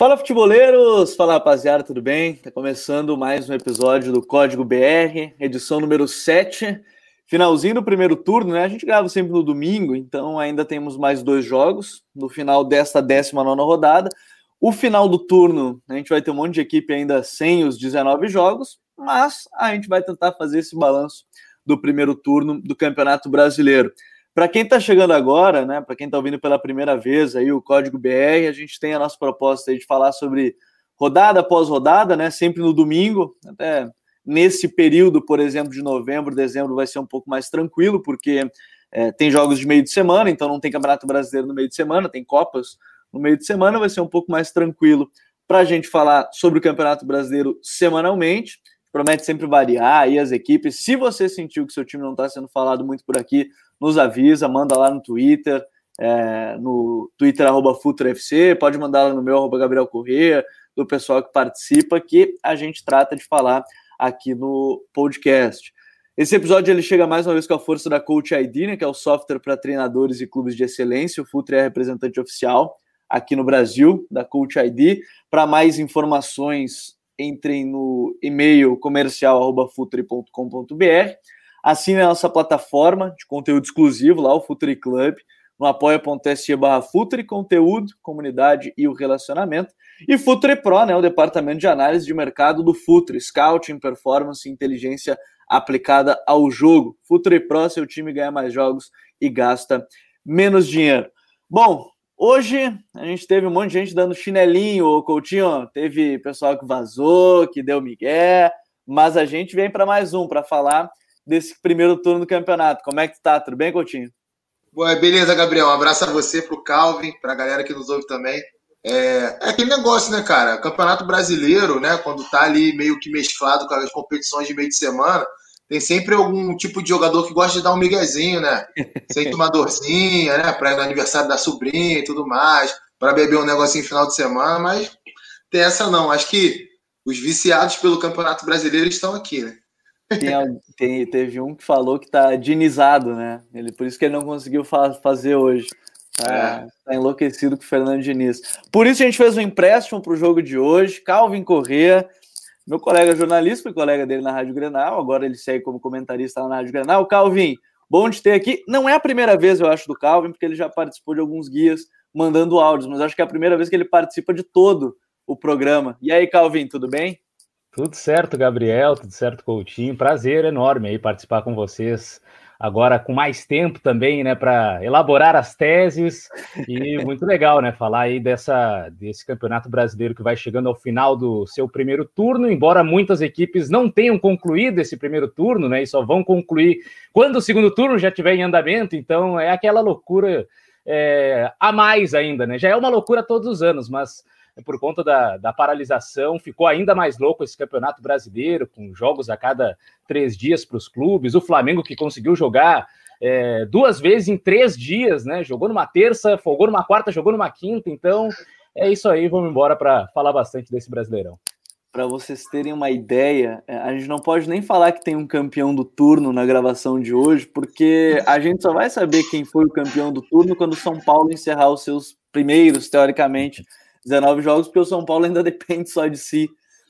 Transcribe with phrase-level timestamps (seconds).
[0.00, 2.34] Fala futeboleiros, fala rapaziada, tudo bem?
[2.34, 6.80] Tá começando mais um episódio do Código BR, edição número 7,
[7.26, 8.64] finalzinho do primeiro turno, né?
[8.64, 13.02] A gente grava sempre no domingo, então ainda temos mais dois jogos no final desta
[13.02, 14.08] 19 rodada.
[14.58, 17.76] O final do turno, a gente vai ter um monte de equipe ainda sem os
[17.76, 21.26] 19 jogos, mas a gente vai tentar fazer esse balanço
[21.66, 23.92] do primeiro turno do Campeonato Brasileiro.
[24.34, 27.60] Para quem está chegando agora, né, para quem está ouvindo pela primeira vez aí o
[27.60, 30.54] Código BR, a gente tem a nossa proposta de falar sobre
[30.98, 33.90] rodada após rodada, né, sempre no domingo, até
[34.24, 38.48] nesse período, por exemplo, de novembro, dezembro vai ser um pouco mais tranquilo, porque
[38.92, 41.74] é, tem jogos de meio de semana, então não tem Campeonato Brasileiro no meio de
[41.74, 42.76] semana, tem Copas
[43.12, 45.10] no meio de semana, vai ser um pouco mais tranquilo
[45.48, 48.60] para a gente falar sobre o Campeonato Brasileiro semanalmente.
[48.92, 50.84] Promete sempre variar aí as equipes.
[50.84, 53.48] Se você sentiu que seu time não está sendo falado muito por aqui,
[53.80, 55.64] nos avisa, manda lá no Twitter,
[55.98, 60.44] é, no Twitter arroba FuturoFC, pode mandar lá no meu arroba Gabriel Corrêa,
[60.76, 63.64] do pessoal que participa, que a gente trata de falar
[63.98, 65.72] aqui no podcast.
[66.16, 68.84] Esse episódio ele chega mais uma vez com a força da Coach ID, né, que
[68.84, 71.22] é o software para treinadores e clubes de excelência.
[71.22, 72.76] O Futre é representante oficial
[73.08, 75.00] aqui no Brasil da Coach ID.
[75.30, 81.39] Para mais informações, entrem no e-mail comercial@futre.com.br.
[81.62, 85.16] Assine a nossa plataforma de conteúdo exclusivo lá, o Futuri Club,
[85.58, 89.74] no apoia.se barra Futuri, conteúdo, comunidade e o relacionamento.
[90.08, 94.52] E Futuri Pro, né, o departamento de análise de mercado do Futuri, Scouting, Performance e
[94.52, 96.96] Inteligência aplicada ao jogo.
[97.06, 99.86] Futuri Pro, seu time ganha mais jogos e gasta
[100.24, 101.10] menos dinheiro.
[101.48, 106.58] Bom, hoje a gente teve um monte de gente dando chinelinho, o Coutinho, teve pessoal
[106.58, 108.50] que vazou, que deu migué,
[108.86, 110.90] mas a gente vem para mais um, para falar
[111.30, 112.82] desse primeiro turno do campeonato.
[112.84, 113.38] Como é que tá?
[113.38, 114.10] Tudo bem, Coutinho?
[114.72, 115.68] Boa, beleza, Gabriel.
[115.68, 118.42] Um abraço a você, pro Calvin, pra galera que nos ouve também.
[118.84, 120.58] É, é, aquele negócio, né, cara?
[120.58, 121.96] Campeonato brasileiro, né?
[121.98, 125.24] Quando tá ali meio que mesclado com as competições de meio de semana,
[125.68, 128.66] tem sempre algum tipo de jogador que gosta de dar um miguezinho, né?
[129.12, 130.52] Sente uma dorzinha, né?
[130.52, 134.16] Pra ir no aniversário da sobrinha e tudo mais, para beber um negocinho final de
[134.16, 134.90] semana, mas
[135.48, 136.10] tem essa não.
[136.10, 136.68] Acho que
[137.06, 139.59] os viciados pelo Campeonato Brasileiro estão aqui, né?
[140.18, 143.42] Tem, tem, teve um que falou que tá dinizado, né?
[143.54, 145.68] Ele, por isso que ele não conseguiu fa fazer hoje.
[146.16, 146.66] Tá, é.
[146.84, 148.40] tá, enlouquecido com o Fernando Diniz.
[148.72, 151.00] Por isso a gente fez um empréstimo para o jogo de hoje.
[151.00, 152.08] Calvin Corrêa,
[152.66, 156.48] meu colega jornalista, foi colega dele na Rádio Grenal, agora ele segue como comentarista lá
[156.48, 157.06] na Rádio Grenal.
[157.06, 157.56] Calvin,
[157.88, 158.62] bom de ter aqui.
[158.66, 161.48] Não é a primeira vez, eu acho, do Calvin, porque ele já participou de alguns
[161.48, 161.82] guias
[162.12, 165.36] mandando áudios, mas acho que é a primeira vez que ele participa de todo o
[165.36, 165.96] programa.
[166.02, 167.20] E aí, Calvin, tudo bem?
[167.72, 169.96] Tudo certo, Gabriel, tudo certo, Coutinho.
[169.96, 172.20] Prazer enorme aí participar com vocês.
[172.58, 176.28] Agora com mais tempo também, né, para elaborar as teses
[176.68, 181.16] e muito legal, né, falar aí dessa desse Campeonato Brasileiro que vai chegando ao final
[181.16, 185.86] do seu primeiro turno, embora muitas equipes não tenham concluído esse primeiro turno, né, e
[185.86, 186.80] só vão concluir
[187.14, 190.46] quando o segundo turno já estiver em andamento, então é aquela loucura
[190.84, 192.58] é, a mais ainda, né?
[192.58, 194.24] Já é uma loucura todos os anos, mas
[194.64, 199.36] por conta da, da paralisação, ficou ainda mais louco esse campeonato brasileiro, com jogos a
[199.36, 201.34] cada três dias para os clubes.
[201.34, 202.86] O Flamengo que conseguiu jogar
[203.20, 205.44] é, duas vezes em três dias, né?
[205.44, 207.90] Jogou numa terça, folgou numa quarta, jogou numa quinta.
[207.90, 208.28] Então
[208.74, 211.38] é isso aí, vamos embora para falar bastante desse Brasileirão.
[211.92, 215.26] Para vocês terem uma ideia, é, a gente não pode nem falar que tem um
[215.26, 219.64] campeão do turno na gravação de hoje, porque a gente só vai saber quem foi
[219.64, 223.64] o campeão do turno quando São Paulo encerrar os seus primeiros, teoricamente,
[224.04, 226.48] 19 jogos, porque o São Paulo ainda depende só de si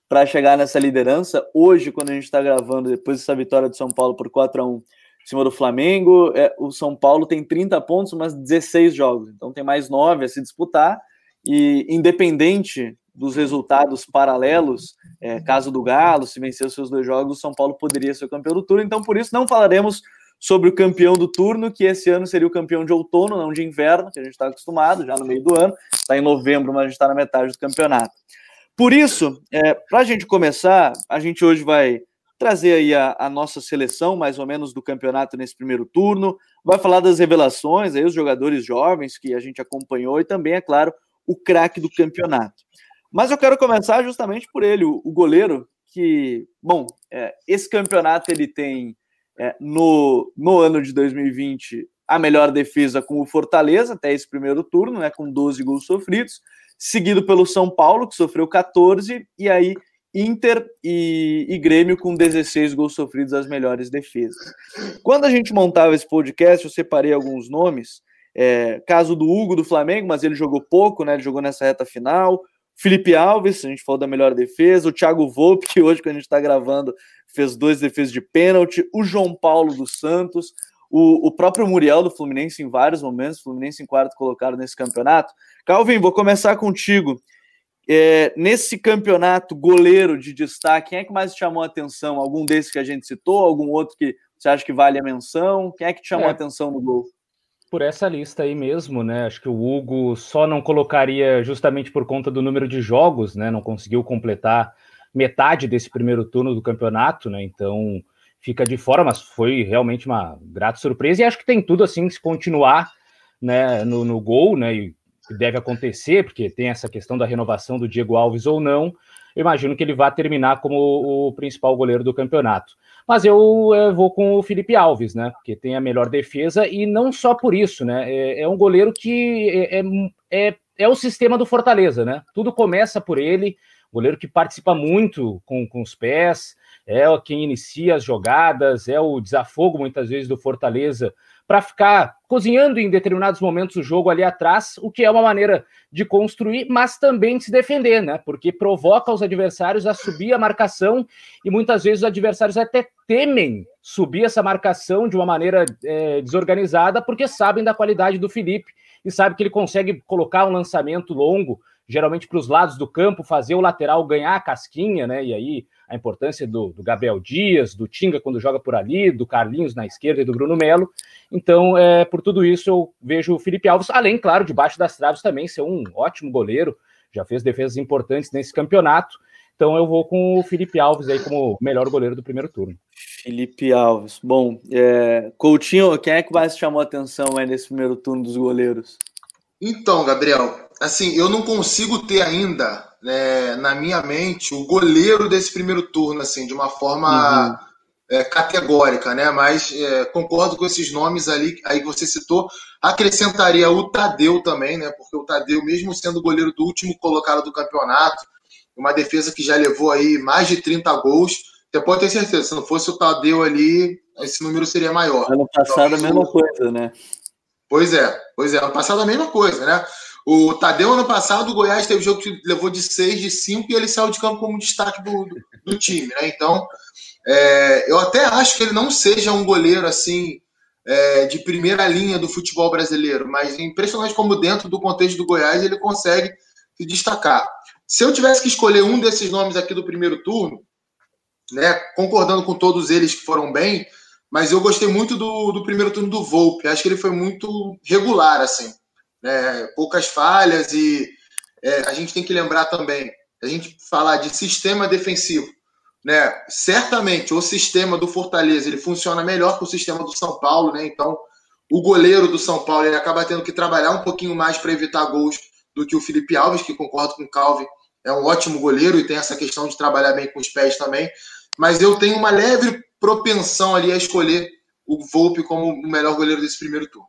[0.08, 1.46] para chegar nessa liderança.
[1.54, 4.66] Hoje, quando a gente está gravando, depois dessa vitória do São Paulo por 4 a
[4.66, 4.82] 1 em
[5.26, 9.28] cima do Flamengo, é, o São Paulo tem 30 pontos, mas 16 jogos.
[9.28, 11.00] Então tem mais 9 a se disputar.
[11.46, 17.36] E independente dos resultados paralelos, é, caso do Galo, se vencer os seus dois jogos,
[17.36, 18.82] o São Paulo poderia ser campeão do turno.
[18.82, 20.02] Então, por isso, não falaremos
[20.40, 23.62] sobre o campeão do turno, que esse ano seria o campeão de outono, não de
[23.62, 26.80] inverno, que a gente está acostumado já no meio do ano, está em novembro, mas
[26.80, 28.14] a gente está na metade do campeonato.
[28.74, 32.00] Por isso, é, para a gente começar, a gente hoje vai
[32.38, 36.78] trazer aí a, a, nossa seleção, mais ou menos, do campeonato nesse primeiro turno, vai
[36.78, 40.90] falar das revelações, aí os jogadores jovens que a gente acompanhou e também, é claro,
[41.26, 42.64] o craque do campeonato.
[43.12, 48.30] Mas eu quero começar justamente por ele, o, o goleiro, que, bom, é, esse campeonato
[48.32, 48.96] ele tem
[49.38, 54.64] é, no, no ano de 2020 a melhor defesa com o Fortaleza, até esse primeiro
[54.64, 56.40] turno, né, com 12 gols sofridos,
[56.76, 59.74] seguido pelo São Paulo, que sofreu 14, e aí
[60.12, 64.52] Inter e, e, Grêmio com 16 gols sofridos, as melhores defesas.
[65.04, 68.02] Quando a gente montava esse podcast, eu separei alguns nomes.
[68.34, 71.14] É, caso do Hugo do Flamengo, mas ele jogou pouco, né?
[71.14, 72.40] Ele jogou nessa reta final.
[72.76, 76.14] Felipe Alves, a gente falou da melhor defesa, o Thiago Volpe, que hoje, quando a
[76.14, 76.94] gente está gravando,
[77.34, 80.52] fez dois defesas de pênalti, o João Paulo dos Santos,
[80.90, 85.32] o, o próprio Muriel do Fluminense em vários momentos, Fluminense em quarto colocado nesse campeonato.
[85.64, 87.20] Calvin, vou começar contigo.
[87.88, 92.16] É, nesse campeonato, goleiro de destaque, quem é que mais te chamou a atenção?
[92.16, 93.38] Algum desses que a gente citou?
[93.38, 95.72] Algum outro que você acha que vale a menção?
[95.76, 96.28] Quem é que te chamou é.
[96.28, 97.06] a atenção no gol?
[97.70, 99.26] por essa lista aí mesmo, né?
[99.26, 103.48] Acho que o Hugo só não colocaria justamente por conta do número de jogos, né?
[103.48, 104.74] Não conseguiu completar
[105.14, 107.42] metade desse primeiro turno do campeonato, né?
[107.42, 108.02] Então
[108.40, 112.08] fica de fora, mas foi realmente uma grata surpresa e acho que tem tudo assim
[112.08, 112.90] se continuar,
[113.40, 113.84] né?
[113.84, 114.74] No, no gol, né?
[114.74, 114.94] E
[115.38, 118.92] deve acontecer porque tem essa questão da renovação do Diego Alves ou não.
[119.34, 120.76] Eu imagino que ele vai terminar como
[121.28, 122.74] o principal goleiro do campeonato.
[123.06, 125.30] Mas eu, eu, vou com o Felipe Alves, né?
[125.30, 128.12] Porque tem a melhor defesa e não só por isso, né?
[128.12, 129.82] É, é um goleiro que é, é,
[130.30, 132.22] é, é o sistema do Fortaleza, né?
[132.34, 133.56] Tudo começa por ele,
[133.92, 136.56] goleiro que participa muito com, com os pés,
[136.86, 141.12] é quem inicia as jogadas, é o desafogo muitas vezes do Fortaleza
[141.50, 145.64] para ficar cozinhando em determinados momentos o jogo ali atrás, o que é uma maneira
[145.90, 148.18] de construir, mas também de se defender, né?
[148.24, 151.04] Porque provoca os adversários a subir a marcação
[151.44, 157.02] e muitas vezes os adversários até temem subir essa marcação de uma maneira é, desorganizada,
[157.02, 158.72] porque sabem da qualidade do Felipe
[159.04, 161.60] e sabem que ele consegue colocar um lançamento longo,
[161.90, 165.24] geralmente para os lados do campo, fazer o lateral ganhar a casquinha, né?
[165.24, 169.26] E aí a importância do, do, Gabriel Dias, do Tinga quando joga por ali, do
[169.26, 170.88] Carlinhos na esquerda e do Bruno Melo.
[171.32, 175.20] Então, é, por tudo isso, eu vejo o Felipe Alves, além, claro, debaixo das traves
[175.20, 176.76] também, ser um ótimo goleiro,
[177.12, 179.18] já fez defesas importantes nesse campeonato.
[179.56, 182.78] Então eu vou com o Felipe Alves aí como melhor goleiro do primeiro turno.
[182.94, 184.20] Felipe Alves.
[184.22, 185.32] Bom, é...
[185.36, 188.96] Coutinho, quem é que mais chamou a atenção aí nesse primeiro turno dos goleiros?
[189.60, 195.52] Então, Gabriel, assim, eu não consigo ter ainda né, na minha mente o goleiro desse
[195.52, 197.56] primeiro turno, assim, de uma forma uhum.
[198.10, 199.30] é, categórica, né?
[199.30, 202.48] Mas é, concordo com esses nomes ali aí que você citou.
[202.82, 204.90] Acrescentaria o Tadeu também, né?
[204.96, 208.24] Porque o Tadeu, mesmo sendo goleiro do último colocado do campeonato,
[208.76, 211.42] uma defesa que já levou aí mais de 30 gols.
[211.72, 215.30] Você pode ter certeza, se não fosse o Tadeu ali, esse número seria maior.
[215.30, 216.92] Ano passado então, a mesma coisa, né?
[217.68, 219.86] Pois é, pois é, ano passado a mesma coisa, né?
[220.32, 223.74] O Tadeu, ano passado, o Goiás teve jogo que levou de 6, de 5 e
[223.74, 225.34] ele saiu de campo como destaque do, do,
[225.64, 226.28] do time, né?
[226.28, 226.68] Então,
[227.26, 230.40] é, eu até acho que ele não seja um goleiro assim
[230.86, 235.26] é, de primeira linha do futebol brasileiro, mas é impressionante como dentro do contexto do
[235.26, 236.32] Goiás ele consegue
[236.76, 237.44] se destacar.
[237.84, 240.62] Se eu tivesse que escolher um desses nomes aqui do primeiro turno,
[241.50, 243.84] né, concordando com todos eles que foram bem,
[244.30, 246.68] mas eu gostei muito do, do primeiro turno do Volpe.
[246.68, 248.72] Acho que ele foi muito regular, assim
[249.22, 251.08] né, poucas falhas e
[251.62, 253.10] é, a gente tem que lembrar também,
[253.42, 255.46] a gente falar de sistema defensivo,
[256.04, 260.72] né, certamente o sistema do Fortaleza ele funciona melhor que o sistema do São Paulo,
[260.72, 261.18] né, então
[261.70, 265.06] o goleiro do São Paulo ele acaba tendo que trabalhar um pouquinho mais para evitar
[265.06, 265.38] gols
[265.74, 267.66] do que o Felipe Alves, que concordo com o Calvin,
[268.04, 271.08] é um ótimo goleiro e tem essa questão de trabalhar bem com os pés também,
[271.58, 274.48] mas eu tenho uma leve propensão ali a escolher
[274.86, 277.08] o Volpe como o melhor goleiro desse primeiro turno.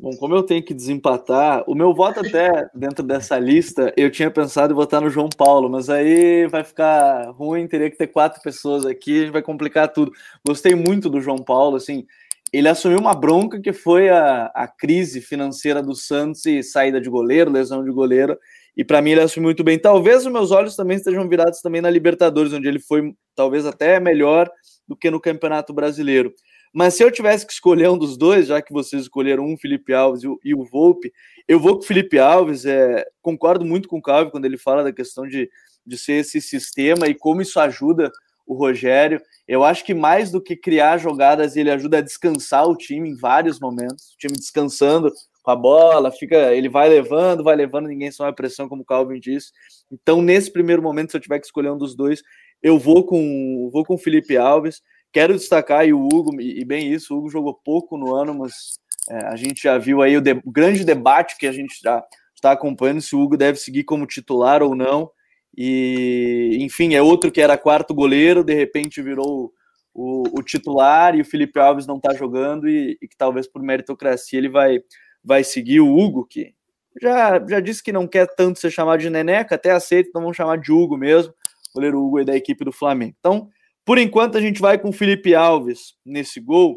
[0.00, 4.30] Bom, como eu tenho que desempatar, o meu voto até dentro dessa lista, eu tinha
[4.30, 8.40] pensado em votar no João Paulo, mas aí vai ficar ruim, teria que ter quatro
[8.40, 10.10] pessoas aqui, vai complicar tudo.
[10.42, 12.06] Gostei muito do João Paulo, assim,
[12.50, 17.10] ele assumiu uma bronca que foi a, a crise financeira do Santos e saída de
[17.10, 18.38] goleiro, lesão de goleiro,
[18.74, 19.78] e para mim ele assumiu muito bem.
[19.78, 24.00] Talvez os meus olhos também estejam virados também na Libertadores, onde ele foi talvez até
[24.00, 24.50] melhor
[24.88, 26.32] do que no Campeonato Brasileiro.
[26.72, 29.92] Mas se eu tivesse que escolher um dos dois, já que vocês escolheram um, Felipe
[29.92, 31.12] Alves e o, e o Volpe,
[31.48, 32.64] eu vou com o Felipe Alves.
[32.64, 35.50] É, concordo muito com o Calvin quando ele fala da questão de,
[35.84, 38.10] de ser esse sistema e como isso ajuda
[38.46, 39.20] o Rogério.
[39.46, 43.16] Eu acho que mais do que criar jogadas, ele ajuda a descansar o time em
[43.16, 44.12] vários momentos.
[44.14, 45.12] O time descansando
[45.42, 48.84] com a bola, fica, ele vai levando, vai levando, ninguém só a pressão, como o
[48.84, 49.52] Calvin disse.
[49.90, 52.22] Então, nesse primeiro momento, se eu tiver que escolher um dos dois,
[52.62, 54.82] eu vou com vou com o Felipe Alves.
[55.12, 58.78] Quero destacar aí o Hugo, e bem isso, o Hugo jogou pouco no ano, mas
[59.08, 62.02] é, a gente já viu aí o, de, o, grande debate que a gente já
[62.34, 65.10] está acompanhando se o Hugo deve seguir como titular ou não.
[65.56, 69.52] E, enfim, é outro que era quarto goleiro, de repente virou
[69.92, 73.62] o, o titular e o Felipe Alves não está jogando e, e, que talvez por
[73.62, 74.80] meritocracia ele vai,
[75.24, 76.54] vai seguir o Hugo, que
[77.00, 80.36] já, já disse que não quer tanto ser chamado de Neneca, até aceita, então vamos
[80.36, 81.34] chamar de Hugo mesmo,
[81.74, 83.14] goleiro Hugo aí da equipe do Flamengo.
[83.18, 83.48] Então,
[83.90, 86.76] por enquanto, a gente vai com o Felipe Alves nesse gol.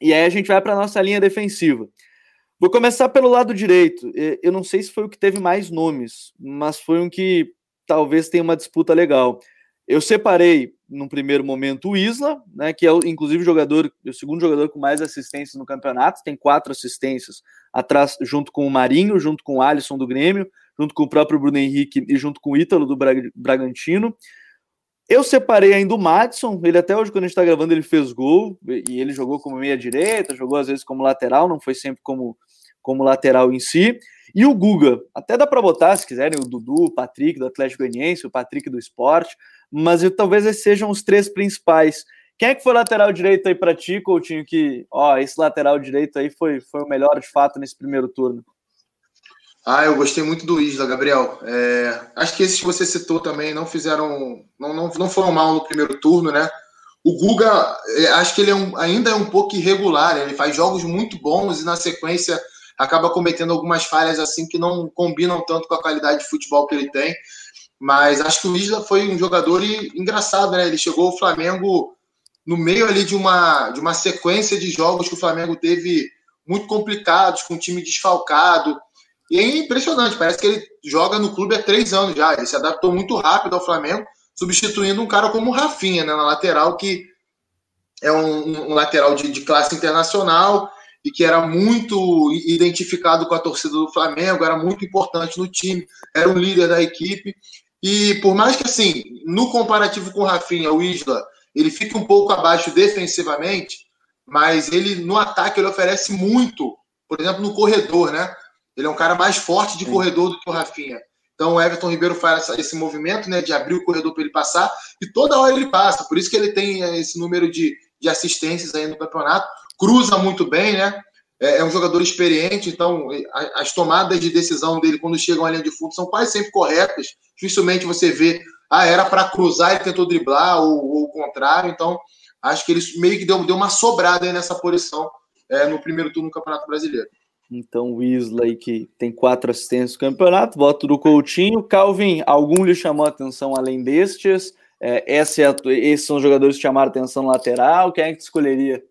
[0.00, 1.88] E aí a gente vai para a nossa linha defensiva.
[2.60, 4.08] Vou começar pelo lado direito.
[4.40, 7.50] Eu não sei se foi o que teve mais nomes, mas foi um que
[7.88, 9.40] talvez tenha uma disputa legal.
[9.88, 14.40] Eu separei, num primeiro momento, o Isla, né, que é inclusive o jogador, o segundo
[14.40, 17.42] jogador com mais assistências no campeonato, tem quatro assistências
[17.72, 21.40] atrás, junto com o Marinho, junto com o Alisson do Grêmio, junto com o próprio
[21.40, 22.96] Bruno Henrique e junto com o Ítalo do
[23.34, 24.16] Bragantino.
[25.08, 28.12] Eu separei ainda o Madison, ele até hoje, quando a gente está gravando, ele fez
[28.12, 32.36] gol, e ele jogou como meia-direita, jogou às vezes como lateral, não foi sempre como,
[32.82, 33.98] como lateral em si.
[34.34, 37.82] E o Guga, até dá para botar, se quiserem, o Dudu, o Patrick do Atlético
[37.82, 39.34] Goianiense, o Patrick do Esporte,
[39.72, 42.04] mas eu, talvez esses sejam os três principais.
[42.38, 46.18] Quem é que foi lateral direito aí para ti, Coutinho, que, ó, esse lateral direito
[46.18, 48.44] aí foi, foi o melhor de fato nesse primeiro turno?
[49.70, 51.38] Ah, eu gostei muito do Isla, Gabriel.
[51.42, 55.52] É, acho que esses que você citou também não fizeram, não, não, não foram mal
[55.52, 56.48] no primeiro turno, né?
[57.04, 60.56] O Guga, é, acho que ele é um, ainda é um pouco irregular, ele faz
[60.56, 62.40] jogos muito bons e na sequência
[62.78, 66.74] acaba cometendo algumas falhas assim que não combinam tanto com a qualidade de futebol que
[66.74, 67.14] ele tem.
[67.78, 70.66] Mas acho que o Isla foi um jogador engraçado, né?
[70.66, 71.94] Ele chegou ao Flamengo
[72.46, 76.08] no meio ali de uma, de uma sequência de jogos que o Flamengo teve
[76.46, 78.74] muito complicados, com o time desfalcado.
[79.30, 82.32] E é impressionante, parece que ele joga no clube há três anos já.
[82.32, 86.24] Ele se adaptou muito rápido ao Flamengo, substituindo um cara como o Rafinha, né, na
[86.24, 87.04] lateral, que
[88.02, 90.70] é um, um lateral de, de classe internacional
[91.04, 95.86] e que era muito identificado com a torcida do Flamengo, era muito importante no time,
[96.14, 97.34] era um líder da equipe.
[97.82, 102.04] E por mais que, assim, no comparativo com o Rafinha, o Isla, ele fique um
[102.04, 103.78] pouco abaixo defensivamente,
[104.26, 106.76] mas ele no ataque ele oferece muito,
[107.08, 108.34] por exemplo, no corredor, né?
[108.78, 109.92] Ele é um cara mais forte de Sim.
[109.92, 110.98] corredor do que o Rafinha.
[111.34, 114.72] Então o Everton Ribeiro faz esse movimento, né, de abrir o corredor para ele passar,
[115.02, 116.04] e toda hora ele passa.
[116.04, 119.46] Por isso que ele tem esse número de, de assistências aí no campeonato
[119.78, 121.00] cruza muito bem, né?
[121.40, 123.08] É, é um jogador experiente, então
[123.54, 127.06] as tomadas de decisão dele quando chegam à linha de fundo são quase sempre corretas.
[127.36, 131.70] Dificilmente você vê, ah, era para cruzar, ele tentou driblar, ou, ou, o contrário.
[131.70, 131.96] Então,
[132.42, 135.08] acho que ele meio que deu, deu uma sobrada aí nessa posição
[135.48, 137.06] é, no primeiro turno do Campeonato Brasileiro.
[137.50, 137.96] Então,
[138.42, 141.62] aí que tem quatro assistências no campeonato, voto do Coutinho.
[141.62, 144.54] Calvin, algum lhe chamou a atenção além destes?
[144.80, 147.90] É, esse é, esses são os jogadores que chamaram atenção lateral.
[147.92, 148.82] Quem é que escolheria?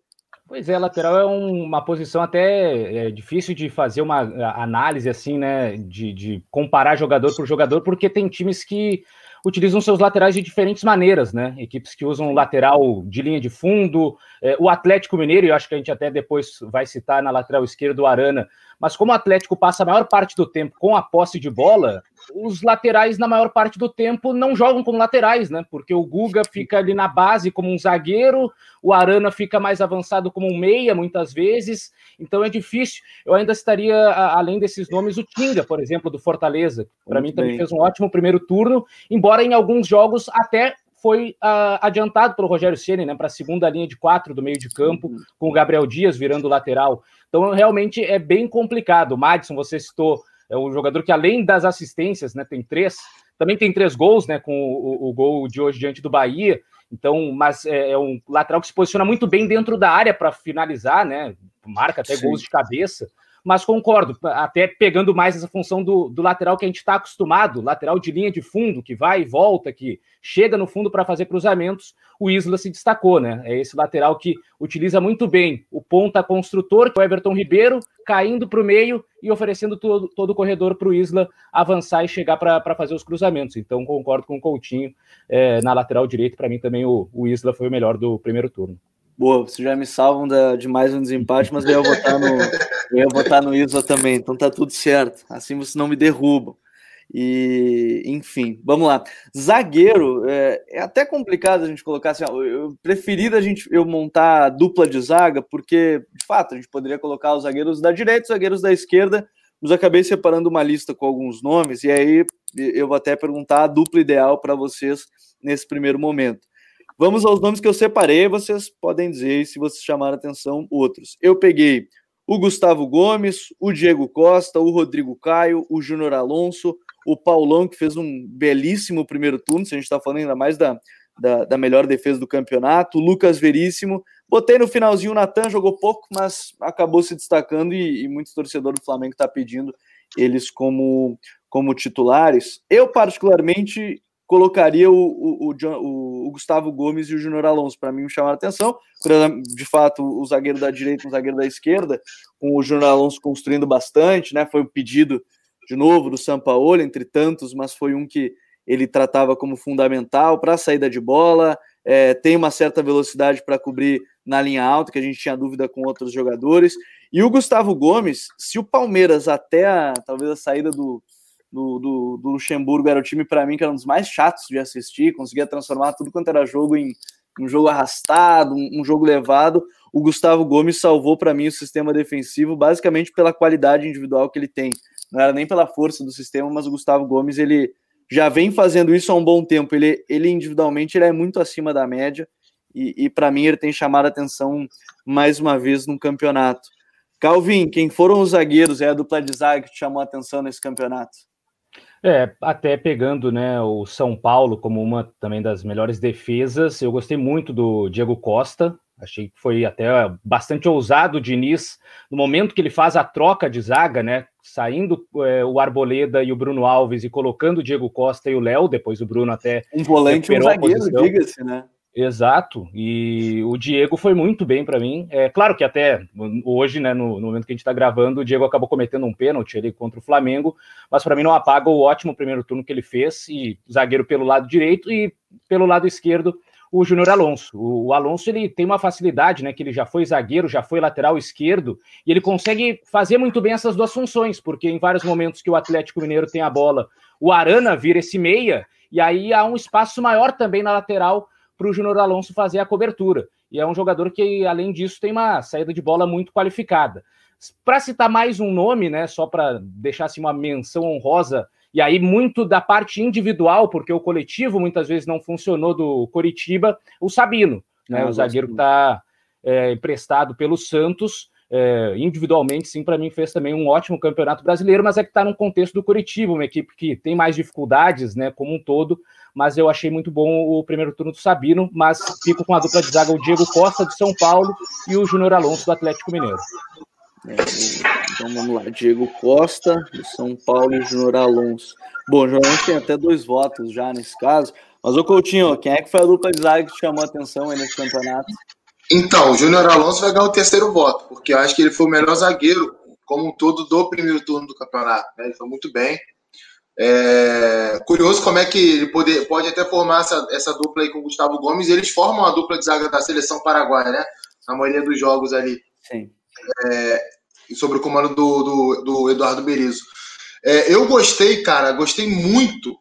[0.46, 4.20] Pois é, lateral é um, uma posição até é, difícil de fazer uma
[4.54, 5.76] análise assim, né?
[5.76, 9.04] De, de, comparar jogador por jogador, porque tem times que
[9.44, 11.54] utilizam seus laterais de diferentes maneiras, né?
[11.58, 15.74] Equipes que usam lateral de linha de fundo, é, o Atlético Mineiro, eu acho que
[15.74, 19.56] a gente até depois vai citar na lateral esquerda o Arana, mas como o Atlético
[19.56, 22.02] passa a maior parte do tempo com a posse de bola,
[22.34, 25.64] os laterais, na maior parte do tempo, não jogam como laterais, né?
[25.70, 28.50] Porque o Guga fica ali na base como um zagueiro,
[28.82, 33.02] o Arana fica mais avançado como um meia, muitas vezes, então é difícil.
[33.24, 36.88] Eu ainda estaria, além desses nomes, o Tinga, por exemplo, do Fortaleza.
[37.06, 41.78] Para mim também fez um ótimo primeiro turno, embora em alguns jogos até foi uh,
[41.80, 45.08] adiantado pelo Rogério Ceni, né, para a segunda linha de quatro do meio de campo,
[45.08, 45.16] uhum.
[45.38, 47.02] com o Gabriel Dias virando lateral.
[47.28, 49.16] Então, realmente é bem complicado.
[49.16, 52.96] Madison, você citou, é um jogador que, além das assistências, né, tem três,
[53.38, 56.60] também tem três gols, né, com o, o, gol de hoje diante do Bahia.
[56.90, 60.32] Então, mas é, é, um lateral que se posiciona muito bem dentro da área para
[60.32, 61.36] finalizar, né?
[61.66, 62.26] Marca até Sim.
[62.26, 63.06] gols de cabeça
[63.48, 67.62] mas concordo, até pegando mais essa função do, do lateral que a gente está acostumado,
[67.62, 71.24] lateral de linha de fundo, que vai e volta, que chega no fundo para fazer
[71.24, 73.40] cruzamentos, o Isla se destacou, né?
[73.46, 77.80] É esse lateral que utiliza muito bem o ponta construtor, que é o Everton Ribeiro,
[78.04, 82.08] caindo para o meio e oferecendo todo, todo o corredor para o Isla avançar e
[82.08, 83.56] chegar para fazer os cruzamentos.
[83.56, 84.94] Então, concordo com o Coutinho
[85.26, 86.36] é, na lateral direito.
[86.36, 88.78] Para mim, também o, o Isla foi o melhor do primeiro turno.
[89.18, 92.96] Boa, vocês já me salvam da, de mais um desempate, mas eu ia votar no,
[92.96, 95.24] ia votar no Isla também, então tá tudo certo.
[95.28, 96.56] Assim vocês não me derrubam.
[97.12, 99.02] E, enfim, vamos lá.
[99.36, 103.84] Zagueiro, é, é até complicado a gente colocar assim, ó, eu preferi a gente eu
[103.84, 108.22] montar dupla de zaga, porque, de fato, a gente poderia colocar os zagueiros da direita
[108.22, 109.28] os zagueiros da esquerda,
[109.60, 112.24] mas acabei separando uma lista com alguns nomes, e aí
[112.56, 115.06] eu vou até perguntar a dupla ideal para vocês
[115.42, 116.47] nesse primeiro momento.
[117.00, 121.16] Vamos aos nomes que eu separei, vocês podem dizer se vocês chamaram atenção outros.
[121.22, 121.86] Eu peguei
[122.26, 126.76] o Gustavo Gomes, o Diego Costa, o Rodrigo Caio, o Júnior Alonso,
[127.06, 130.58] o Paulão, que fez um belíssimo primeiro turno, se a gente está falando ainda mais
[130.58, 130.76] da,
[131.20, 134.02] da, da, melhor defesa do campeonato, o Lucas Veríssimo.
[134.28, 138.80] Botei no finalzinho o Natan, jogou pouco, mas acabou se destacando e, e muitos torcedores
[138.80, 139.72] do Flamengo está pedindo
[140.16, 141.16] eles como,
[141.48, 142.60] como titulares.
[142.68, 147.78] Eu, particularmente, colocaria o, o, o, o Gustavo Gomes e o Júnior Alonso.
[147.80, 148.78] Para mim, me chamaram a atenção.
[149.42, 152.00] De fato, o zagueiro da direita e o zagueiro da esquerda,
[152.38, 154.46] com o Júnior Alonso construindo bastante, né?
[154.46, 155.24] Foi um pedido,
[155.66, 158.34] de novo, do Sampaoli, entre tantos, mas foi um que
[158.66, 163.58] ele tratava como fundamental para a saída de bola, é, tem uma certa velocidade para
[163.58, 166.74] cobrir na linha alta, que a gente tinha dúvida com outros jogadores.
[167.10, 171.02] E o Gustavo Gomes, se o Palmeiras, até a, talvez a saída do,
[171.50, 174.44] do, do, do Luxemburgo, era o time para mim que era um dos mais chatos
[174.48, 176.92] de assistir, conseguia transformar tudo quanto era jogo em
[177.40, 179.64] um jogo arrastado, um, um jogo levado.
[179.92, 184.48] O Gustavo Gomes salvou para mim o sistema defensivo, basicamente pela qualidade individual que ele
[184.48, 184.72] tem.
[185.10, 187.72] Não era nem pela força do sistema, mas o Gustavo Gomes ele
[188.10, 189.74] já vem fazendo isso há um bom tempo.
[189.74, 192.28] Ele, ele individualmente ele é muito acima da média
[192.74, 194.66] e, e para mim ele tem chamado a atenção
[195.06, 196.68] mais uma vez no campeonato.
[197.20, 198.80] Calvin, quem foram os zagueiros?
[198.80, 201.27] É a dupla de zaga que chamou a atenção nesse campeonato?
[202.02, 207.16] É, até pegando né, o São Paulo como uma também das melhores defesas, eu gostei
[207.16, 209.88] muito do Diego Costa, achei que foi até
[210.24, 211.78] bastante ousado o Diniz,
[212.10, 216.32] no momento que ele faz a troca de zaga, né, saindo é, o Arboleda e
[216.32, 219.62] o Bruno Alves e colocando o Diego Costa e o Léo, depois o Bruno até.
[219.74, 221.64] Um volante e um zagueiro, diga-se, né?
[222.00, 225.08] Exato, e o Diego foi muito bem para mim.
[225.10, 226.06] É claro que até
[226.44, 229.12] hoje, né, no, no momento que a gente está gravando, o Diego acabou cometendo um
[229.12, 230.56] pênalti ali contra o Flamengo,
[230.88, 234.24] mas para mim não apaga o ótimo primeiro turno que ele fez, e zagueiro pelo
[234.24, 235.12] lado direito e
[235.48, 236.38] pelo lado esquerdo
[236.70, 237.58] o Júnior Alonso.
[237.60, 239.52] O, Alonso ele tem uma facilidade, né?
[239.52, 243.54] Que ele já foi zagueiro, já foi lateral esquerdo, e ele consegue fazer muito bem
[243.54, 246.86] essas duas funções, porque em vários momentos que o Atlético Mineiro tem a bola,
[247.18, 251.68] o Arana vira esse meia, e aí há um espaço maior também na lateral para
[251.68, 253.28] o Júnior Alonso fazer a cobertura.
[253.52, 257.04] E é um jogador que, além disso, tem uma saída de bola muito qualificada.
[257.64, 259.06] Para citar mais um nome, né?
[259.06, 264.00] Só para deixar assim, uma menção honrosa e aí, muito da parte individual, porque o
[264.00, 268.04] coletivo muitas vezes não funcionou do Coritiba, o Sabino, né?
[268.04, 269.02] o zagueiro que está
[269.44, 271.30] é, emprestado pelo Santos.
[271.50, 275.24] É, individualmente, sim, para mim fez também um ótimo campeonato brasileiro, mas é que está
[275.24, 279.00] no contexto do Curitiba, uma equipe que tem mais dificuldades, né, como um todo,
[279.34, 282.82] mas eu achei muito bom o primeiro turno do Sabino, mas fico com a dupla
[282.82, 284.54] de zaga, o Diego Costa de São Paulo
[284.88, 286.36] e o Júnior Alonso do Atlético Mineiro.
[287.26, 291.74] É, então vamos lá, Diego Costa, de São Paulo e Júnior Alonso.
[292.10, 294.52] Bom, o Júnior Alonso tem até dois votos já nesse caso.
[294.82, 297.06] Mas o Coutinho, quem é que foi a dupla de zaga que te chamou a
[297.06, 298.26] atenção aí nesse campeonato?
[298.90, 301.86] Então, o Júnior Alonso vai ganhar o terceiro voto, porque eu acho que ele foi
[301.86, 302.74] o melhor zagueiro
[303.04, 305.08] como um todo do primeiro turno do campeonato.
[305.18, 305.26] Né?
[305.26, 305.98] Ele foi muito bem.
[306.78, 307.80] É...
[307.86, 311.02] Curioso como é que ele pode, pode até formar essa, essa dupla aí com o
[311.02, 311.68] Gustavo Gomes.
[311.68, 314.04] E eles formam a dupla de zaga da seleção paraguaia, né?
[314.46, 315.58] Na maioria dos jogos ali.
[315.90, 316.10] Sim.
[316.66, 317.02] É,
[317.54, 319.84] sobre o comando do, do, do Eduardo Berizzo.
[320.44, 322.78] É, eu gostei, cara, gostei muito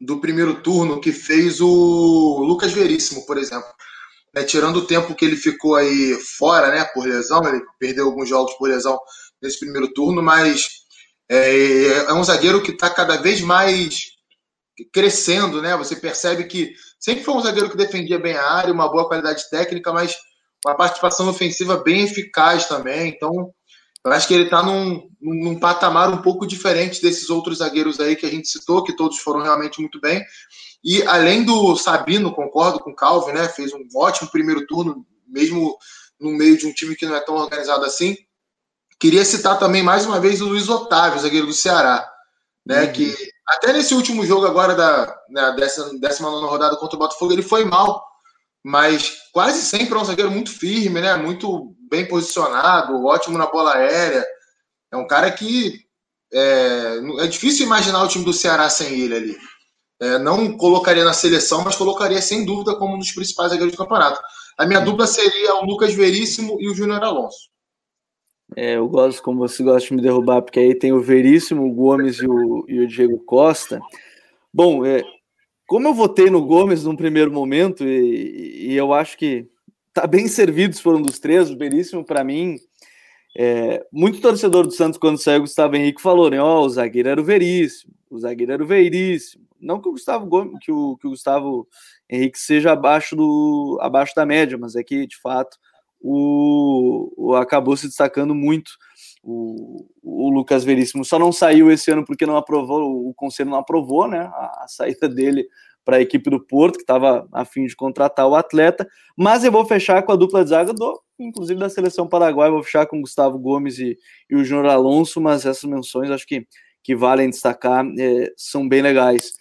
[0.00, 3.68] do primeiro turno que fez o Lucas Veríssimo, por exemplo.
[4.34, 8.28] É, tirando o tempo que ele ficou aí fora, né, por lesão, ele perdeu alguns
[8.28, 8.98] jogos por lesão
[9.42, 10.68] nesse primeiro turno, mas
[11.28, 14.10] é, é um zagueiro que está cada vez mais
[14.92, 15.76] crescendo, né?
[15.76, 19.48] Você percebe que sempre foi um zagueiro que defendia bem a área, uma boa qualidade
[19.50, 20.16] técnica, mas
[20.64, 23.08] uma participação ofensiva bem eficaz também.
[23.08, 23.52] Então,
[24.04, 28.16] eu acho que ele está num, num patamar um pouco diferente desses outros zagueiros aí
[28.16, 30.24] que a gente citou, que todos foram realmente muito bem.
[30.82, 33.48] E além do Sabino, concordo com o Calvin, né?
[33.48, 35.76] Fez um ótimo primeiro turno, mesmo
[36.18, 38.16] no meio de um time que não é tão organizado assim.
[38.98, 42.08] Queria citar também mais uma vez o Luiz Otávio, zagueiro do Ceará,
[42.66, 42.84] né?
[42.84, 42.92] Uhum.
[42.92, 43.16] Que
[43.48, 47.42] até nesse último jogo agora da, da décima, décima nona rodada contra o Botafogo, ele
[47.42, 48.10] foi mal
[48.62, 51.16] mas quase sempre é um zagueiro muito firme, né?
[51.16, 54.24] Muito bem posicionado, ótimo na bola aérea.
[54.92, 55.80] É um cara que
[56.32, 59.38] é, é difícil imaginar o time do Ceará sem ele ali.
[60.00, 63.78] É, não colocaria na seleção, mas colocaria sem dúvida como um dos principais zagueiros do
[63.78, 64.20] campeonato.
[64.56, 67.50] A minha dupla seria o Lucas Veríssimo e o Júnior Alonso.
[68.56, 71.72] É, eu gosto como você gosta de me derrubar, porque aí tem o Veríssimo, o
[71.72, 73.80] Gomes e o, e o Diego Costa.
[74.52, 75.04] Bom, é,
[75.66, 79.46] como eu votei no Gomes num primeiro momento, e, e eu acho que
[79.92, 82.56] tá bem servido se for um dos três, o Veríssimo, para mim,
[83.36, 86.40] é, muito torcedor do Santos, quando saiu o Gustavo Henrique, falou, né?
[86.40, 89.49] Ó, oh, o zagueiro era o Veríssimo, o zagueiro era o Veríssimo.
[89.60, 91.66] Não que o Gustavo Gomes, que o, que o Gustavo
[92.08, 95.56] Henrique seja abaixo, do, abaixo da média, mas é que, de fato,
[96.00, 98.72] o, o acabou se destacando muito
[99.22, 101.04] o, o Lucas Veríssimo.
[101.04, 104.20] Só não saiu esse ano porque não aprovou, o conselho não aprovou, né?
[104.20, 105.46] A, a saída dele
[105.84, 108.88] para a equipe do Porto, que estava a fim de contratar o atleta.
[109.16, 112.62] Mas eu vou fechar com a dupla de zaga do, inclusive da seleção paraguaia, vou
[112.62, 113.96] fechar com Gustavo Gomes e,
[114.28, 116.46] e o Júnior Alonso, mas essas menções acho que,
[116.82, 119.34] que valem destacar, é, são bem legais.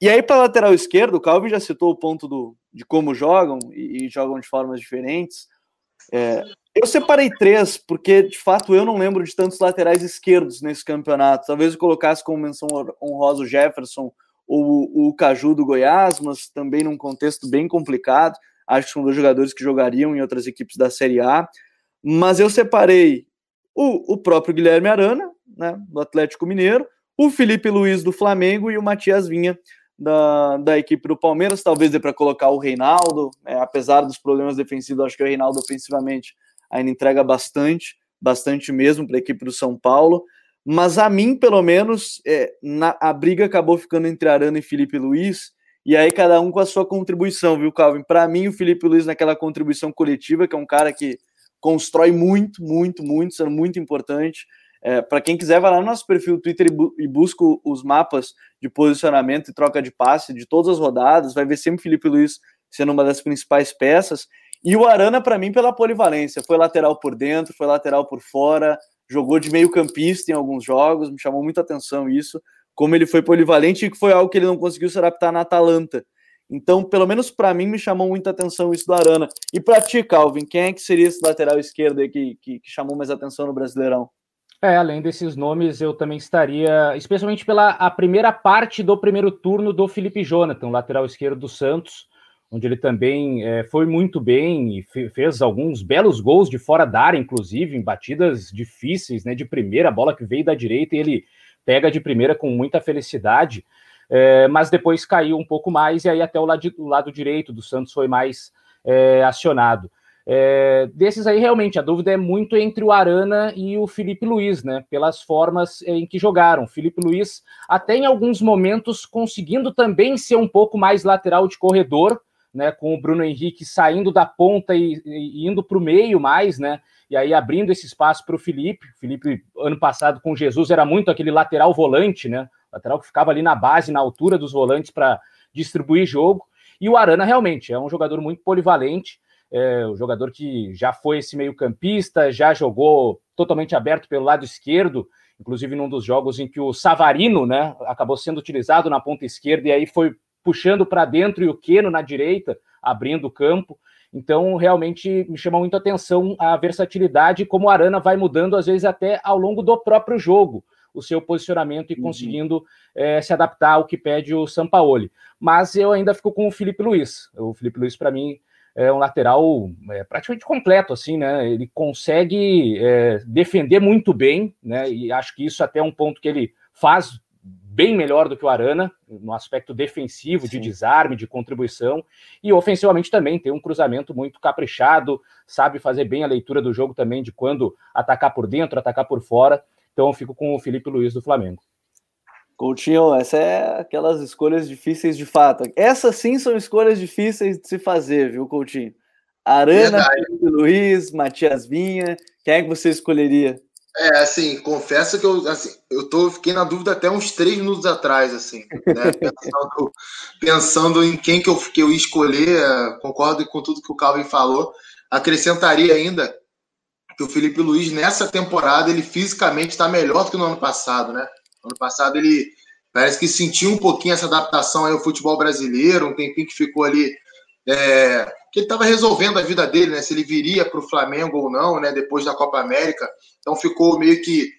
[0.00, 3.58] E aí, para lateral esquerdo, o Calvin já citou o ponto do, de como jogam
[3.72, 5.46] e, e jogam de formas diferentes.
[6.12, 10.84] É, eu separei três, porque de fato eu não lembro de tantos laterais esquerdos nesse
[10.84, 11.46] campeonato.
[11.46, 12.68] Talvez eu colocasse como menção
[13.00, 14.12] honrosa o Jefferson
[14.46, 18.36] ou o Caju do Goiás, mas também num contexto bem complicado.
[18.66, 21.48] Acho que são dois jogadores que jogariam em outras equipes da Série A.
[22.02, 23.26] Mas eu separei
[23.74, 28.76] o, o próprio Guilherme Arana, né, do Atlético Mineiro, o Felipe Luiz do Flamengo e
[28.76, 29.58] o Matias Vinha
[29.98, 31.62] da, da equipe do Palmeiras.
[31.62, 35.58] Talvez dê para colocar o Reinaldo, é, apesar dos problemas defensivos, acho que o Reinaldo
[35.58, 36.34] ofensivamente
[36.70, 40.24] ainda entrega bastante, bastante mesmo para a equipe do São Paulo.
[40.64, 44.98] Mas a mim, pelo menos, é, na, a briga acabou ficando entre Arana e Felipe
[44.98, 45.52] Luiz.
[45.84, 48.02] E aí, cada um com a sua contribuição, viu, Calvin?
[48.02, 51.18] Para mim, o Felipe Luiz, naquela contribuição coletiva, que é um cara que
[51.60, 54.46] constrói muito, muito, muito, sendo muito importante.
[54.86, 57.82] É, para quem quiser, vai lá no nosso perfil Twitter e, bu e, busca os
[57.82, 61.32] mapas de posicionamento e troca de passe de todas as rodadas.
[61.32, 62.38] Vai ver sempre Felipe Luiz
[62.70, 64.26] sendo uma das principais peças.
[64.62, 66.42] E o Arana, para mim, pela polivalência.
[66.46, 71.10] Foi lateral por dentro, foi lateral por fora, jogou de meio campista em alguns jogos,
[71.10, 72.38] me chamou muita atenção isso.
[72.74, 75.40] Como ele foi polivalente e que foi algo que ele não conseguiu se adaptar na
[75.40, 76.04] Atalanta.
[76.50, 79.28] Então, pelo menos para mim, me chamou muita atenção isso do Arana.
[79.50, 82.70] E para ti, Calvin, quem é que seria esse lateral esquerdo aí que, que, que
[82.70, 84.10] chamou mais atenção no Brasileirão?
[84.64, 89.74] É, além desses nomes, eu também estaria, especialmente pela a primeira parte do primeiro turno
[89.74, 92.08] do Felipe Jonathan, lateral esquerdo do Santos,
[92.50, 97.02] onde ele também é, foi muito bem e fez alguns belos gols de fora da
[97.02, 101.24] área, inclusive, em batidas difíceis, né, de primeira, bola que veio da direita e ele
[101.66, 103.66] pega de primeira com muita felicidade,
[104.08, 107.52] é, mas depois caiu um pouco mais e aí até o lado, o lado direito
[107.52, 108.50] do Santos foi mais
[108.82, 109.90] é, acionado.
[110.26, 114.64] É, desses aí, realmente, a dúvida é muito entre o Arana e o Felipe Luiz,
[114.64, 114.84] né?
[114.88, 116.66] Pelas formas em que jogaram.
[116.66, 122.20] Felipe Luiz, até em alguns momentos, conseguindo também ser um pouco mais lateral de corredor,
[122.54, 122.72] né?
[122.72, 126.80] Com o Bruno Henrique saindo da ponta e, e indo para o meio mais, né?
[127.10, 128.86] E aí abrindo esse espaço para o Felipe.
[128.96, 132.48] O Felipe, ano passado, com Jesus, era muito aquele lateral volante, né?
[132.72, 135.20] Lateral que ficava ali na base, na altura dos volantes para
[135.52, 136.46] distribuir jogo.
[136.80, 139.22] E o Arana realmente é um jogador muito polivalente
[139.54, 145.08] é, o jogador que já foi esse meio-campista, já jogou totalmente aberto pelo lado esquerdo,
[145.40, 149.68] inclusive num dos jogos em que o Savarino né, acabou sendo utilizado na ponta esquerda
[149.68, 150.12] e aí foi
[150.42, 153.78] puxando para dentro e o Queno na direita, abrindo o campo.
[154.12, 158.66] Então, realmente me chama muito a atenção a versatilidade, como o Arana vai mudando, às
[158.66, 162.02] vezes, até ao longo do próprio jogo, o seu posicionamento e uhum.
[162.02, 165.12] conseguindo é, se adaptar ao que pede o Sampaoli.
[165.38, 167.30] Mas eu ainda fico com o Felipe Luiz.
[167.36, 168.40] O Felipe Luiz, para mim,
[168.74, 171.48] é um lateral é, praticamente completo, assim, né?
[171.48, 174.90] Ele consegue é, defender muito bem, né?
[174.90, 177.20] E acho que isso até é um ponto que ele faz
[177.74, 180.52] bem melhor do que o Arana, no aspecto defensivo, Sim.
[180.52, 182.04] de desarme, de contribuição,
[182.42, 186.94] e ofensivamente também tem um cruzamento muito caprichado, sabe fazer bem a leitura do jogo
[186.94, 189.62] também, de quando atacar por dentro, atacar por fora.
[189.92, 191.62] Então eu fico com o Felipe Luiz do Flamengo.
[192.56, 195.64] Coutinho, essa é aquelas escolhas difíceis de fato.
[195.74, 198.94] Essas sim são escolhas difíceis de se fazer, viu, Coutinho?
[199.44, 203.60] Arana, Felipe Luiz, Matias Vinha, quem é que você escolheria?
[203.96, 207.86] É, assim, confesso que eu, assim, eu tô, fiquei na dúvida até uns três minutos
[207.86, 209.12] atrás, assim, né?
[209.20, 209.92] pensando,
[210.40, 213.96] pensando, em quem que eu, que eu ia escolher, é, concordo com tudo que o
[213.96, 214.72] Calvin falou,
[215.08, 216.34] acrescentaria ainda
[217.16, 221.12] que o Felipe Luiz, nessa temporada, ele fisicamente está melhor do que no ano passado,
[221.12, 221.24] né?
[221.64, 222.46] Ano passado ele
[222.92, 227.12] parece que sentiu um pouquinho essa adaptação ao futebol brasileiro, um tempinho que ficou ali.
[227.66, 230.02] É, que ele estava resolvendo a vida dele, né?
[230.02, 231.90] Se ele viria para o Flamengo ou não, né?
[231.90, 233.08] Depois da Copa América.
[233.40, 234.52] Então ficou meio que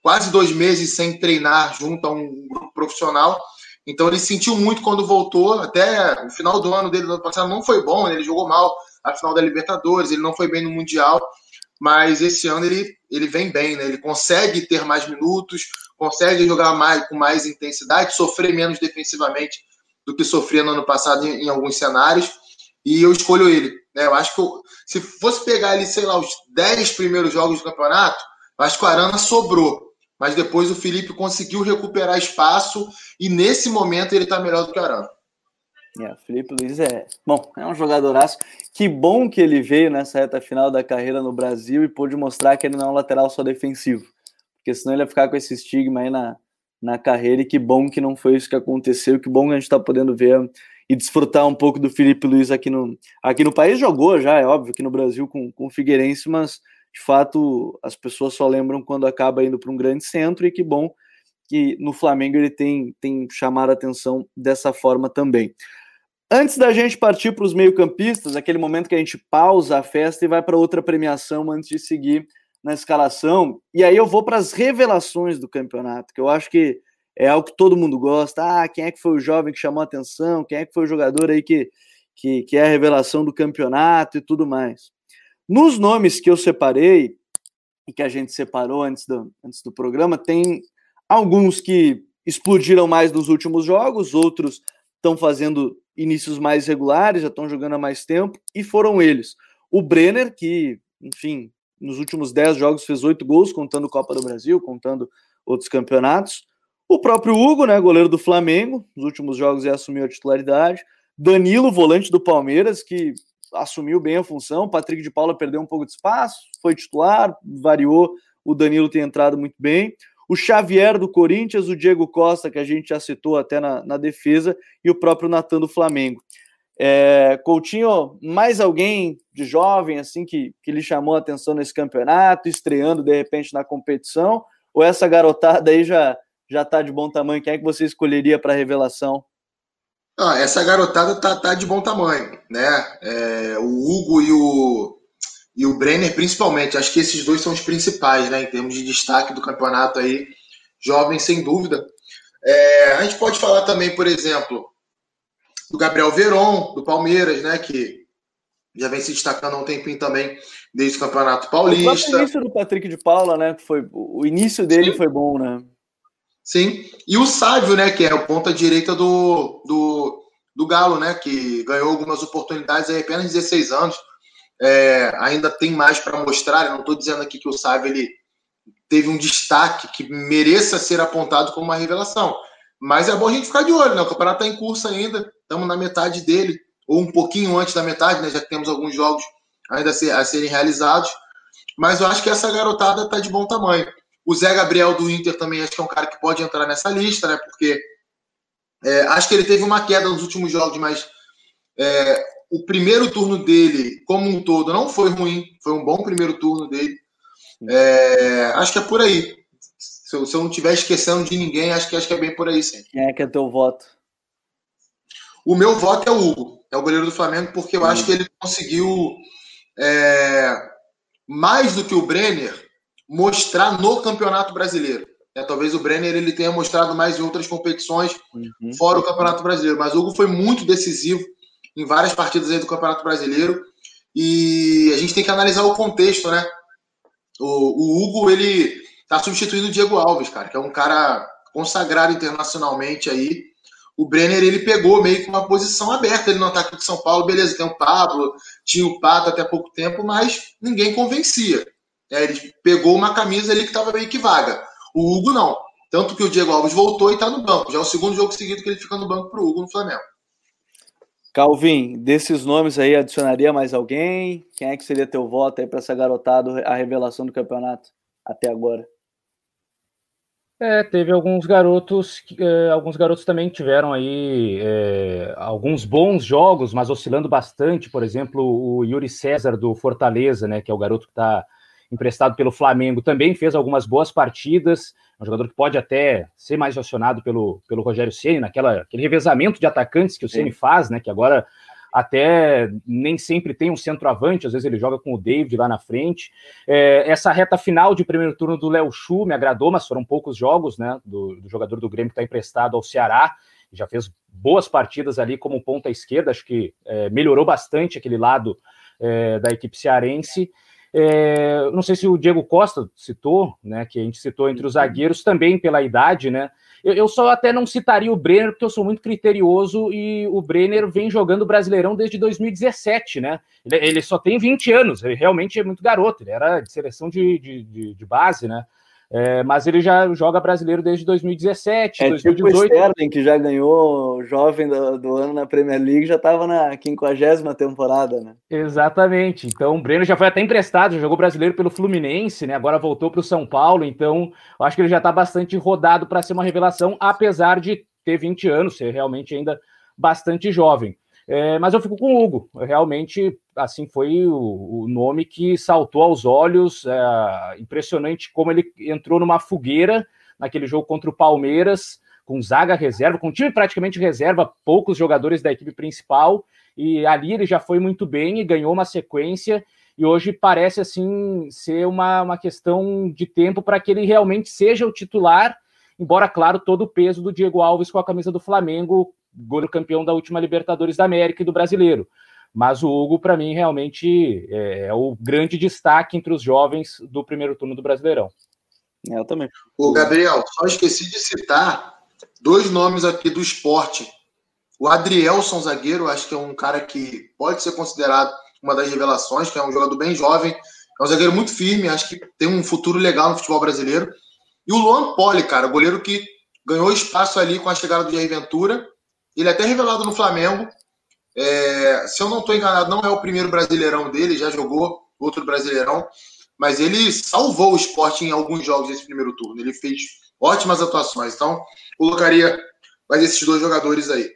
[0.00, 3.38] quase dois meses sem treinar junto a um grupo profissional.
[3.86, 5.60] Então ele sentiu muito quando voltou.
[5.60, 8.06] Até o final do ano dele, do ano passado, não foi bom.
[8.06, 8.14] Né?
[8.14, 11.20] Ele jogou mal a final da Libertadores, ele não foi bem no Mundial.
[11.80, 13.84] Mas esse ano ele, ele vem bem, né?
[13.84, 15.66] Ele consegue ter mais minutos,
[16.02, 19.60] consegue jogar mais com mais intensidade, sofrer menos defensivamente
[20.04, 22.28] do que sofria no ano passado em, em alguns cenários.
[22.84, 23.70] E eu escolho ele.
[23.94, 24.06] Né?
[24.06, 27.64] Eu acho que eu, se fosse pegar ali, sei lá, os 10 primeiros jogos do
[27.64, 28.20] campeonato,
[28.58, 29.92] acho que o Arana sobrou.
[30.18, 32.88] Mas depois o Felipe conseguiu recuperar espaço
[33.20, 35.08] e nesse momento ele está melhor do que o Arana.
[36.00, 38.38] É, Felipe Luiz é, bom, é um jogadoraço.
[38.74, 42.56] Que bom que ele veio nessa reta final da carreira no Brasil e pôde mostrar
[42.56, 44.04] que ele não é um lateral só defensivo
[44.62, 46.36] porque senão ele ia ficar com esse estigma aí na,
[46.80, 49.54] na carreira, e que bom que não foi isso que aconteceu, que bom que a
[49.54, 50.48] gente está podendo ver
[50.88, 53.78] e desfrutar um pouco do Felipe Luiz aqui no, aqui no país.
[53.78, 56.60] Jogou já, é óbvio, aqui no Brasil com, com o Figueirense, mas
[56.94, 60.62] de fato as pessoas só lembram quando acaba indo para um grande centro, e que
[60.62, 60.92] bom
[61.48, 65.54] que no Flamengo ele tem, tem chamado a atenção dessa forma também.
[66.30, 70.24] Antes da gente partir para os meio-campistas, aquele momento que a gente pausa a festa
[70.24, 72.26] e vai para outra premiação antes de seguir
[72.62, 73.60] na escalação.
[73.74, 76.80] E aí eu vou para as revelações do campeonato, que eu acho que
[77.16, 78.62] é algo que todo mundo gosta.
[78.62, 80.44] Ah, quem é que foi o jovem que chamou atenção?
[80.44, 81.70] Quem é que foi o jogador aí que,
[82.14, 84.90] que, que é a revelação do campeonato e tudo mais.
[85.48, 87.16] Nos nomes que eu separei,
[87.86, 90.62] e que a gente separou antes do, antes do programa, tem
[91.08, 94.60] alguns que explodiram mais nos últimos jogos, outros
[94.96, 99.34] estão fazendo inícios mais regulares, já estão jogando há mais tempo, e foram eles.
[99.70, 101.51] O Brenner, que, enfim,
[101.82, 105.10] nos últimos 10 jogos fez oito gols, contando Copa do Brasil, contando
[105.44, 106.46] outros campeonatos.
[106.88, 110.82] O próprio Hugo, né, goleiro do Flamengo, nos últimos jogos já assumiu a titularidade.
[111.18, 113.14] Danilo, volante do Palmeiras, que
[113.54, 114.68] assumiu bem a função.
[114.68, 118.14] Patrick de Paula perdeu um pouco de espaço, foi titular, variou.
[118.44, 119.94] O Danilo tem entrado muito bem.
[120.28, 123.96] O Xavier do Corinthians, o Diego Costa, que a gente já citou até na, na
[123.96, 126.22] defesa, e o próprio Natan do Flamengo.
[126.78, 132.48] É, Coutinho, mais alguém de jovem assim que, que lhe chamou a atenção nesse campeonato,
[132.48, 134.44] estreando de repente na competição?
[134.72, 136.16] Ou essa garotada aí já
[136.50, 137.42] já está de bom tamanho?
[137.42, 139.24] Quem é que você escolheria para revelação?
[140.18, 142.98] Ah, essa garotada tá, tá de bom tamanho, né?
[143.02, 144.98] É, o Hugo e o,
[145.56, 146.76] e o Brenner, principalmente.
[146.76, 148.42] Acho que esses dois são os principais, né?
[148.42, 150.26] Em termos de destaque do campeonato aí.
[150.84, 151.84] Jovem, sem dúvida.
[152.44, 154.68] É, a gente pode falar também, por exemplo,
[155.72, 157.58] do Gabriel Veron, do Palmeiras, né?
[157.58, 158.02] Que
[158.76, 160.38] já vem se destacando há um tempinho também
[160.72, 162.16] desde o Campeonato Paulista.
[162.16, 163.56] O início do Patrick de Paula, né?
[163.58, 164.96] Foi, o início dele Sim.
[164.98, 165.62] foi bom, né?
[166.44, 166.84] Sim.
[167.08, 167.90] E o Sávio, né?
[167.90, 170.22] Que é o ponta direita do, do,
[170.54, 171.14] do Galo, né?
[171.14, 173.96] Que ganhou algumas oportunidades aí apenas 16 anos.
[174.60, 176.66] É, ainda tem mais para mostrar.
[176.66, 178.10] Eu não estou dizendo aqui que o Sávio ele
[178.90, 182.36] teve um destaque que mereça ser apontado como uma revelação.
[182.84, 184.02] Mas é bom a gente ficar de olho, né?
[184.02, 187.82] O campeonato está em curso ainda, estamos na metade dele, ou um pouquinho antes da
[187.84, 188.28] metade, né?
[188.28, 189.22] Já temos alguns jogos
[189.70, 191.08] ainda a serem realizados.
[191.78, 193.86] Mas eu acho que essa garotada está de bom tamanho.
[194.26, 196.90] O Zé Gabriel do Inter também acho que é um cara que pode entrar nessa
[196.90, 197.38] lista, né?
[197.44, 197.80] Porque
[198.84, 201.06] é, acho que ele teve uma queda nos últimos jogos, mas
[201.78, 205.44] é, o primeiro turno dele, como um todo, não foi ruim.
[205.62, 206.96] Foi um bom primeiro turno dele.
[207.70, 209.41] É, acho que é por aí.
[210.12, 212.36] Se eu, se eu não estiver esquecendo de ninguém, acho que, acho que é bem
[212.36, 212.84] por aí, sim.
[212.90, 213.86] Quem é que é teu voto?
[215.42, 218.12] O meu voto é o Hugo, é o goleiro do Flamengo, porque eu acho que
[218.12, 219.16] ele conseguiu,
[219.78, 220.54] é,
[221.26, 222.54] mais do que o Brenner,
[223.08, 225.06] mostrar no Campeonato Brasileiro.
[225.34, 228.74] É, talvez o Brenner ele tenha mostrado mais em outras competições, uhum.
[228.76, 229.78] fora o Campeonato Brasileiro.
[229.78, 231.24] Mas o Hugo foi muito decisivo
[231.74, 233.64] em várias partidas aí do Campeonato Brasileiro.
[234.14, 236.46] E a gente tem que analisar o contexto, né?
[237.40, 238.82] O, o Hugo, ele
[239.18, 243.44] tá substituindo o Diego Alves, cara, que é um cara consagrado internacionalmente aí.
[243.94, 247.26] O Brenner, ele pegou meio que uma posição aberta ali no ataque de São Paulo.
[247.26, 251.66] Beleza, tem o Pablo, tinha o Pato até pouco tempo, mas ninguém convencia.
[252.10, 254.66] É, ele pegou uma camisa ali que estava meio que vaga.
[254.94, 255.58] O Hugo não.
[255.90, 257.70] Tanto que o Diego Alves voltou e está no banco.
[257.70, 259.70] Já é o segundo jogo seguido que ele fica no banco para o Hugo no
[259.70, 260.00] Flamengo.
[261.34, 264.46] Calvin, desses nomes aí, adicionaria mais alguém?
[264.56, 267.90] Quem é que seria teu voto aí para essa garotada, a revelação do campeonato
[268.24, 268.86] até agora?
[270.64, 276.88] É, teve alguns garotos, é, alguns garotos também tiveram aí é, alguns bons jogos, mas
[276.88, 277.90] oscilando bastante.
[277.90, 281.44] Por exemplo, o Yuri César do Fortaleza, né, que é o garoto que está
[281.90, 284.94] emprestado pelo Flamengo, também fez algumas boas partidas.
[285.18, 289.02] É um jogador que pode até ser mais acionado pelo, pelo Rogério Ceni naquela aquele
[289.02, 291.44] revezamento de atacantes que o Ceni faz, né, que agora
[291.92, 295.78] até nem sempre tem um centroavante, às vezes ele joga com o David lá na
[295.78, 296.32] frente.
[296.66, 300.36] É, essa reta final de primeiro turno do Léo Chu me agradou, mas foram poucos
[300.36, 300.98] jogos, né?
[301.04, 303.34] Do, do jogador do Grêmio que está emprestado ao Ceará,
[303.72, 308.56] já fez boas partidas ali como ponta esquerda, acho que é, melhorou bastante aquele lado
[308.98, 310.50] é, da equipe cearense.
[310.94, 313.84] É, não sei se o Diego Costa citou, né?
[313.84, 316.50] Que a gente citou entre os zagueiros também pela idade, né?
[316.82, 320.42] Eu, eu, só até não citaria o Brenner, porque eu sou muito criterioso e o
[320.42, 323.40] Brenner vem jogando Brasileirão desde 2017, né?
[323.64, 327.08] Ele, ele só tem 20 anos, ele realmente é muito garoto, ele era de seleção
[327.08, 328.64] de, de, de, de base, né?
[329.14, 332.36] É, mas ele já joga brasileiro desde 2017, é 2018.
[332.36, 336.46] Tipo o Sterling, que já ganhou jovem do, do ano na Premier League, já estava
[336.46, 338.34] na 50 temporada, né?
[338.50, 339.46] Exatamente.
[339.46, 342.54] Então, o Breno já foi até emprestado, já jogou brasileiro pelo Fluminense, né?
[342.54, 343.84] Agora voltou para o São Paulo.
[343.84, 347.84] Então, eu acho que ele já está bastante rodado para ser uma revelação, apesar de
[348.02, 349.60] ter 20 anos, ser realmente ainda
[349.96, 350.96] bastante jovem.
[351.28, 352.50] É, mas eu fico com o Hugo.
[352.60, 356.84] Realmente, assim, foi o, o nome que saltou aos olhos.
[356.86, 360.06] É, impressionante como ele entrou numa fogueira
[360.38, 365.52] naquele jogo contra o Palmeiras, com zaga reserva, com time praticamente reserva, poucos jogadores da
[365.52, 366.44] equipe principal,
[366.76, 369.64] e ali ele já foi muito bem e ganhou uma sequência
[369.96, 374.86] e hoje parece assim ser uma, uma questão de tempo para que ele realmente seja
[374.86, 375.56] o titular,
[375.98, 380.04] embora, claro, todo o peso do Diego Alves com a camisa do Flamengo, goleiro campeão
[380.04, 382.06] da última Libertadores da América e do Brasileiro.
[382.54, 387.24] Mas o Hugo, para mim, realmente é, é, o grande destaque entre os jovens do
[387.24, 388.28] primeiro turno do Brasileirão.
[389.10, 389.48] É, eu também.
[389.76, 391.94] O Gabriel, só esqueci de citar
[392.40, 394.06] dois nomes aqui do esporte.
[394.78, 399.50] O Adrielson, zagueiro, acho que é um cara que pode ser considerado uma das revelações,
[399.50, 402.62] que é um jogador bem jovem, é um zagueiro muito firme, acho que tem um
[402.62, 404.12] futuro legal no futebol brasileiro.
[404.66, 406.24] E o Luan Poli, cara, goleiro que
[406.64, 408.86] ganhou espaço ali com a chegada do Jair Ventura.
[409.36, 410.68] Ele é até revelado no Flamengo.
[411.36, 415.44] É, se eu não estou enganado, não é o primeiro brasileirão dele, já jogou outro
[415.46, 416.06] brasileirão,
[416.58, 419.60] mas ele salvou o esporte em alguns jogos desse primeiro turno.
[419.60, 420.02] Ele fez
[420.40, 421.34] ótimas atuações.
[421.34, 421.60] Então,
[421.96, 422.58] colocaria
[423.08, 424.30] mais esses dois jogadores aí.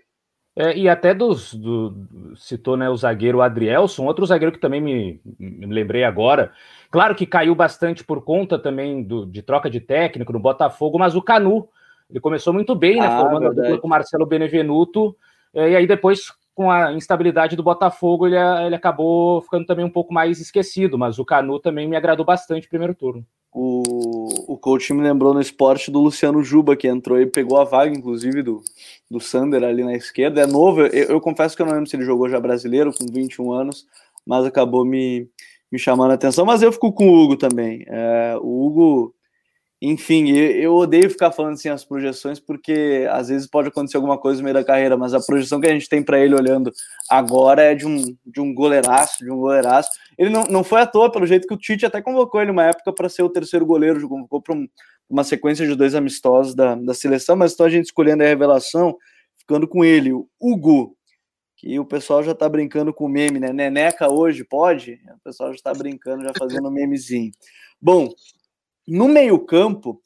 [0.59, 1.53] É, e até dos.
[1.53, 1.95] Do,
[2.37, 6.51] citou né, o zagueiro Adrielson, outro zagueiro que também me, me, lembrei agora.
[6.91, 11.15] Claro que caiu bastante por conta também do, de troca de técnico no Botafogo, mas
[11.15, 11.69] o Canu.
[12.09, 13.07] Ele começou muito bem, né?
[13.07, 13.61] Ah, formando verdade.
[13.61, 15.17] a dupla com o Marcelo Benevenuto.
[15.53, 19.91] É, e aí depois, com a instabilidade do Botafogo, ele, ele acabou ficando também um
[19.91, 20.97] pouco mais esquecido.
[20.97, 23.25] Mas o Canu também me agradou bastante no primeiro turno.
[23.59, 27.65] O, o coach me lembrou no esporte do Luciano Juba, que entrou e pegou a
[27.65, 28.63] vaga, inclusive, do,
[29.11, 30.43] do Sander ali na esquerda.
[30.43, 33.07] É novo, eu, eu confesso que eu não lembro se ele jogou já brasileiro, com
[33.11, 33.87] 21 anos,
[34.27, 35.27] mas acabou me,
[35.73, 36.45] me chamando a atenção.
[36.45, 37.83] Mas eu fico com o Hugo também.
[37.89, 39.15] É, o Hugo
[39.81, 44.41] enfim, eu odeio ficar falando assim as projeções, porque às vezes pode acontecer alguma coisa
[44.41, 46.73] no meio da carreira, mas a projeção que a gente tem para ele olhando
[47.11, 49.91] agora é de um, de um goleiraço, de um goleiraço.
[50.17, 52.65] Ele não, não foi à toa, pelo jeito que o Tite até convocou ele uma
[52.65, 54.67] época para ser o terceiro goleiro, convocou para um,
[55.11, 58.97] uma sequência de dois amistosos da, da seleção, mas então a gente escolhendo a revelação,
[59.37, 60.97] ficando com ele, o Hugo,
[61.55, 63.53] que o pessoal já está brincando com o meme, né?
[63.53, 65.01] Neneca hoje pode?
[65.17, 67.31] O pessoal já está brincando, já fazendo memezinho.
[67.81, 68.09] Bom,
[68.87, 70.01] no meio-campo,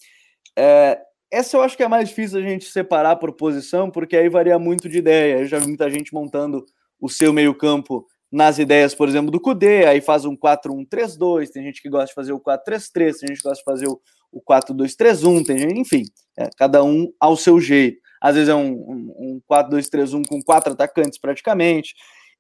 [0.57, 4.29] é, essa eu acho que é mais difícil a gente separar por posição, porque aí
[4.29, 5.41] varia muito de ideia.
[5.41, 6.65] Eu já vi muita gente montando
[7.01, 11.83] o seu meio-campo nas ideias, por exemplo, do Cudê, aí faz um 4-1-3-2, tem gente
[11.83, 15.45] que gosta de fazer o 4-3-3, tem gente que gosta de fazer o, o 4-2-3-1,
[15.45, 16.05] tem gente, enfim,
[16.39, 18.01] é, cada um ao seu jeito.
[18.21, 21.95] Às vezes é um, um, um 4-2-3-1 com quatro atacantes praticamente.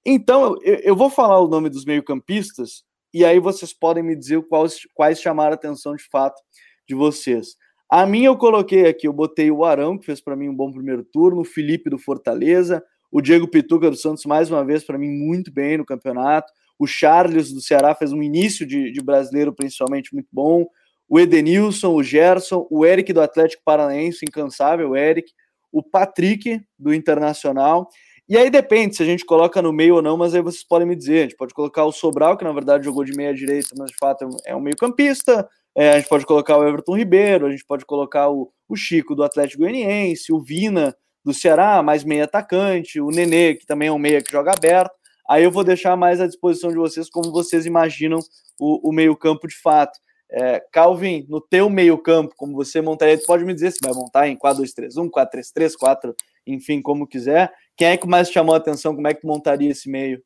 [0.05, 4.43] Então, eu, eu vou falar o nome dos meio-campistas e aí vocês podem me dizer
[4.49, 6.41] quais, quais chamaram a atenção de fato
[6.89, 7.57] de vocês.
[7.91, 10.71] A minha eu coloquei aqui, eu botei o Arão, que fez para mim um bom
[10.71, 14.97] primeiro turno, o Felipe do Fortaleza, o Diego Pituca do Santos, mais uma vez, para
[14.97, 16.53] mim, muito bem no campeonato.
[16.79, 20.67] O Charles do Ceará fez um início de, de brasileiro, principalmente, muito bom.
[21.09, 25.33] O Edenilson, o Gerson, o Eric do Atlético Paranaense, incansável, o Eric.
[25.73, 27.89] O Patrick do Internacional.
[28.31, 30.87] E aí depende se a gente coloca no meio ou não, mas aí vocês podem
[30.87, 31.19] me dizer.
[31.19, 33.97] A gente pode colocar o Sobral, que na verdade jogou de meia direita, mas de
[33.99, 35.49] fato é um meio-campista.
[35.77, 39.17] É, a gente pode colocar o Everton Ribeiro, a gente pode colocar o, o Chico
[39.17, 43.93] do Atlético Goianiense, o Vina do Ceará, mais meia atacante, o Nenê, que também é
[43.93, 44.95] um meia que joga aberto.
[45.29, 48.21] Aí eu vou deixar mais à disposição de vocês como vocês imaginam
[48.61, 49.99] o, o meio-campo de fato.
[50.31, 54.37] É, Calvin, no teu meio-campo, como você montaria, pode me dizer se vai montar em
[54.37, 56.15] 4-2-3-1, 4-3-3, 4,
[56.47, 57.53] enfim, como quiser.
[57.77, 58.95] Quem é que mais chamou a atenção?
[58.95, 60.23] Como é que montaria esse meio?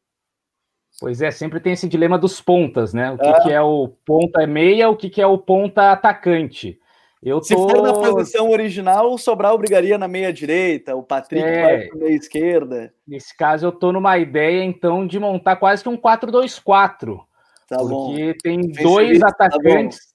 [1.01, 3.11] Pois é, sempre tem esse dilema dos pontas, né?
[3.11, 6.79] O que é, que é o ponta meia, o que, que é o ponta atacante.
[7.23, 7.45] Eu tô...
[7.45, 11.63] Se for na posição original, o Sobral brigaria na meia direita, o Patrick é...
[11.63, 12.95] vai para meia esquerda.
[13.09, 17.19] Nesse caso, eu tô numa ideia, então, de montar quase que um 4-2-4.
[17.67, 18.33] Tá porque bom.
[18.43, 20.14] tem dois tá atacantes, tá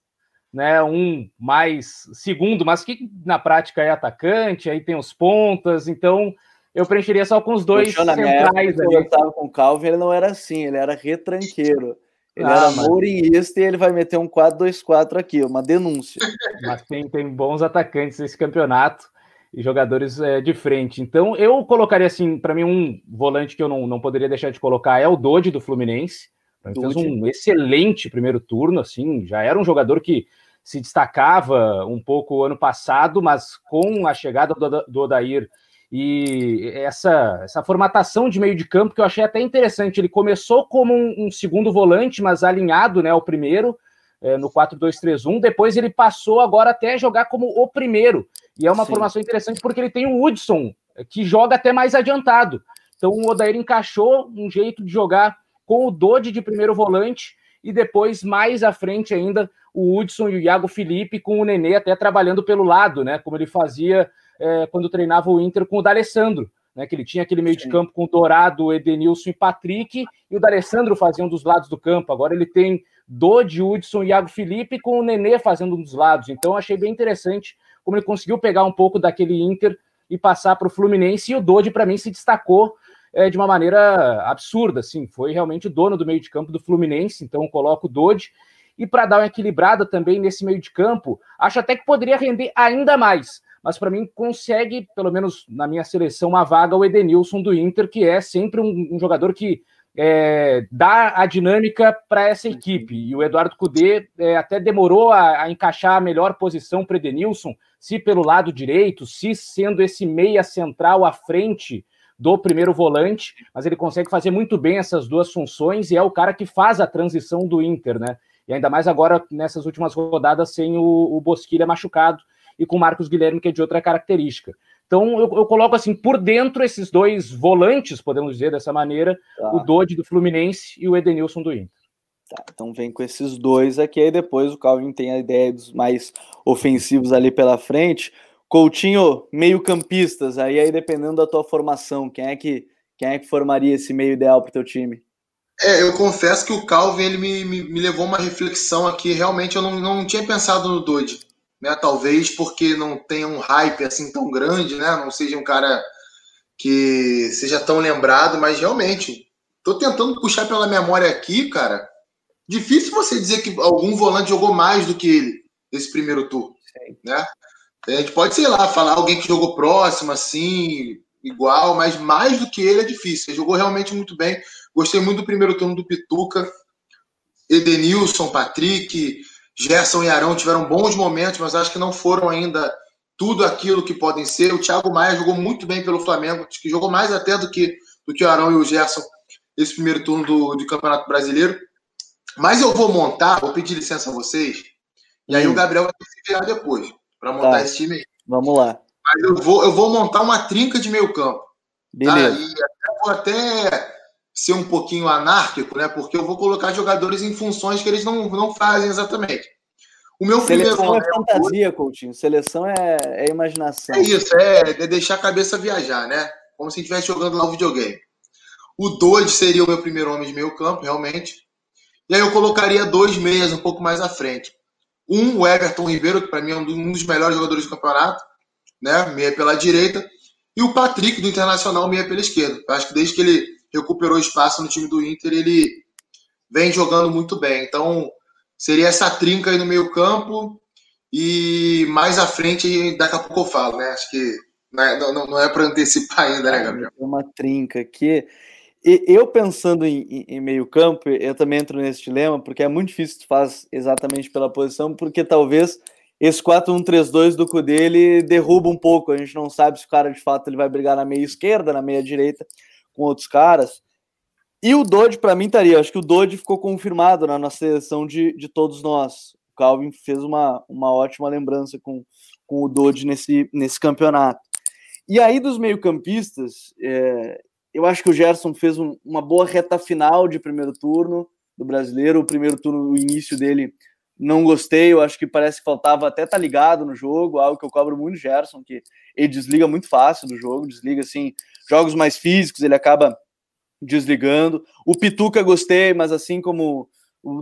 [0.53, 0.81] né?
[0.83, 6.33] Um mais segundo, mas que na prática é atacante, aí tem os pontas, então
[6.73, 8.79] eu preencheria só com os dois Poxa, centrais.
[8.79, 11.97] Época, eu estava com o Calvin, ele não era assim, ele era retranqueiro.
[12.35, 16.21] Ele ah, era mourinhista e ele vai meter um 4-2-4 aqui, uma denúncia.
[16.61, 19.09] Mas tem, tem bons atacantes nesse campeonato
[19.53, 21.01] e jogadores é, de frente.
[21.01, 24.59] Então eu colocaria assim, para mim, um volante que eu não, não poderia deixar de
[24.59, 26.29] colocar é o Dodi do Fluminense.
[26.61, 30.27] Fez um excelente primeiro turno, assim, já era um jogador que
[30.69, 35.49] se destacava um pouco ano passado, mas com a chegada do, do Odair
[35.91, 39.99] e essa, essa formatação de meio de campo que eu achei até interessante.
[39.99, 43.75] Ele começou como um, um segundo volante, mas alinhado né, ao primeiro,
[44.21, 45.41] é, no 4-2-3-1.
[45.41, 48.27] Depois ele passou agora até jogar como o primeiro.
[48.55, 48.91] E é uma Sim.
[48.91, 50.71] formação interessante porque ele tem o Hudson,
[51.09, 52.61] que joga até mais adiantado.
[52.95, 57.73] Então o Odair encaixou um jeito de jogar com o Dodi de primeiro volante e
[57.73, 61.95] depois, mais à frente ainda, o Hudson e o Iago Felipe com o Nenê até
[61.95, 63.19] trabalhando pelo lado, né?
[63.19, 64.09] Como ele fazia
[64.39, 66.87] é, quando treinava o Inter com o D'Alessandro, né?
[66.87, 67.65] Que ele tinha aquele meio Sim.
[67.65, 71.69] de campo com o Dourado, Edenilson e Patrick, e o D'Alessandro fazia um dos lados
[71.69, 72.11] do campo.
[72.11, 76.29] Agora ele tem Dodi, Hudson e Iago Felipe com o Nenê fazendo um dos lados.
[76.29, 79.77] Então achei bem interessante como ele conseguiu pegar um pouco daquele Inter
[80.09, 82.75] e passar para o Fluminense, e o Dodi, para mim, se destacou
[83.13, 86.59] é, de uma maneira absurda, assim, foi realmente o dono do meio de campo do
[86.59, 88.31] Fluminense, então coloco o Dodi,
[88.79, 92.51] e para dar uma equilibrada também nesse meio de campo, acho até que poderia render
[92.55, 97.41] ainda mais, mas para mim consegue, pelo menos na minha seleção, uma vaga o Edenilson
[97.41, 99.61] do Inter, que é sempre um, um jogador que
[99.97, 102.95] é, dá a dinâmica para essa equipe.
[102.95, 107.53] E o Eduardo Cudê é, até demorou a, a, encaixar a melhor posição para Edenilson,
[107.77, 111.85] se pelo lado direito, se sendo esse meia central à frente
[112.17, 116.11] do primeiro volante, mas ele consegue fazer muito bem essas duas funções e é o
[116.11, 118.17] cara que faz a transição do Inter, né?
[118.49, 122.23] E ainda mais agora nessas últimas rodadas sem o, o Bosquilha machucado
[122.57, 124.51] e com o Marcos Guilherme, que é de outra característica.
[124.87, 129.53] Então eu, eu, coloco assim por dentro esses dois volantes, podemos dizer dessa maneira, tá.
[129.53, 131.69] o Dodi do Fluminense e o Edenilson do Inter.
[132.27, 135.71] Tá, então vem com esses dois aqui, aí depois o Calvin tem a ideia dos
[135.71, 136.11] mais
[136.43, 138.11] ofensivos ali pela frente.
[138.47, 143.75] Coutinho, meio-campistas, aí, aí dependendo da tua formação, quem é que quem é que formaria
[143.75, 145.01] esse meio ideal para o teu time?
[145.61, 149.11] É, eu confesso que o Calvin ele me, me, me levou uma reflexão aqui.
[149.11, 151.19] Realmente eu não, não tinha pensado no Dodge,
[151.61, 151.75] né?
[151.75, 154.95] Talvez porque não tenha um hype assim tão grande, né?
[154.97, 155.83] Não seja um cara
[156.57, 159.27] que seja tão lembrado, mas realmente
[159.63, 161.89] tô tentando puxar pela memória aqui, cara.
[162.47, 166.55] Difícil você dizer que algum volante jogou mais do que ele nesse primeiro turno,
[167.03, 167.25] né?
[167.87, 172.49] A gente pode, sei lá, falar alguém que jogou próximo, assim, igual, mas mais do
[172.49, 173.25] que ele é difícil.
[173.31, 174.41] Ele jogou realmente muito bem.
[174.79, 176.49] Gostei muito do primeiro turno do Pituca.
[177.49, 179.19] Edenilson, Patrick,
[179.53, 182.73] Gerson e Arão tiveram bons momentos, mas acho que não foram ainda
[183.17, 184.53] tudo aquilo que podem ser.
[184.53, 187.75] O Thiago Maia jogou muito bem pelo Flamengo, acho que jogou mais até do que,
[188.07, 189.01] do que o Arão e o Gerson
[189.57, 191.59] esse primeiro turno do, do Campeonato Brasileiro.
[192.37, 194.63] Mas eu vou montar, vou pedir licença a vocês,
[195.27, 195.51] e aí hum.
[195.51, 197.61] o Gabriel vai se virar depois para montar tá.
[197.63, 198.05] esse time aí.
[198.25, 198.79] Vamos lá.
[199.05, 201.39] Mas eu vou, eu vou montar uma trinca de meio campo.
[201.39, 201.49] Tá?
[201.91, 202.37] Beleza.
[202.37, 202.41] Tá?
[202.41, 203.98] E até, vou até
[204.39, 205.89] ser um pouquinho anárquico, né?
[205.89, 209.45] Porque eu vou colocar jogadores em funções que eles não, não fazem exatamente.
[210.17, 212.13] O meu Seleção primeiro é fantasia, Coutinho.
[212.13, 213.95] Seleção é, é imaginação.
[213.95, 216.29] É isso, é, é deixar a cabeça viajar, né?
[216.57, 217.99] Como se estivesse jogando lá o videogame.
[218.77, 221.35] O Dodge seria o meu primeiro homem de meio campo, realmente.
[222.09, 224.53] E aí eu colocaria dois meias um pouco mais à frente.
[225.07, 228.23] Um, o Everton Ribeiro, que para mim é um dos melhores jogadores do campeonato,
[228.81, 229.05] né?
[229.07, 230.09] Meia pela direita.
[230.55, 232.61] E o Patrick, do Internacional, meia pela esquerda.
[232.67, 235.69] Eu acho que desde que ele recuperou espaço no time do Inter, ele
[236.49, 237.63] vem jogando muito bem.
[237.63, 238.09] Então,
[238.57, 240.59] seria essa trinca aí no meio campo.
[241.11, 243.89] E mais à frente, daqui a pouco eu falo, né?
[243.89, 244.37] Acho que
[244.71, 246.91] não é, não, não é para antecipar ainda, né, Gabriel?
[246.97, 248.27] Uma trinca aqui.
[248.85, 252.89] E eu pensando em, em, meio campo, eu também entro nesse dilema, porque é muito
[252.89, 255.79] difícil tu faz exatamente pela posição, porque talvez
[256.19, 260.11] esse 4-1-3-2 do Cudê, ele derruba um pouco, a gente não sabe se o cara
[260.11, 262.45] de fato ele vai brigar na meia esquerda, na meia direita,
[262.93, 263.81] com outros caras.
[264.61, 265.79] E o Dodge, para mim, estaria.
[265.79, 269.33] Acho que o Dodge ficou confirmado na nossa seleção de, de todos nós.
[269.51, 272.03] O Calvin fez uma, uma ótima lembrança com,
[272.45, 274.41] com o Dodge nesse, nesse campeonato.
[275.07, 277.41] E aí, dos meio-campistas, é,
[277.73, 281.27] eu acho que o Gerson fez um, uma boa reta final de primeiro turno
[281.57, 282.19] do brasileiro.
[282.19, 283.73] O primeiro turno, o início dele,
[284.19, 284.91] não gostei.
[284.91, 287.69] Eu acho que parece que faltava até estar tá ligado no jogo, algo que eu
[287.69, 288.83] cobro muito Gerson, que
[289.15, 291.33] ele desliga muito fácil do jogo, desliga assim,
[291.69, 293.17] jogos mais físicos, ele acaba
[293.81, 294.63] desligando.
[294.85, 296.89] O Pituca gostei, mas assim como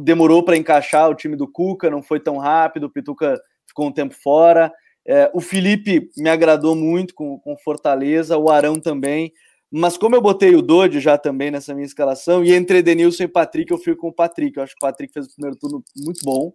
[0.04, 3.92] demorou para encaixar o time do Cuca, não foi tão rápido, o Pituca ficou um
[3.92, 4.72] tempo fora.
[5.06, 9.32] É, o Felipe me agradou muito com, com Fortaleza, o Arão também.
[9.72, 13.28] Mas como eu botei o Dodge já também nessa minha escalação, e entre Edenilson e
[13.28, 14.58] Patrick, eu fui com o Patrick.
[14.58, 16.54] Eu acho que o Patrick fez o primeiro turno muito bom.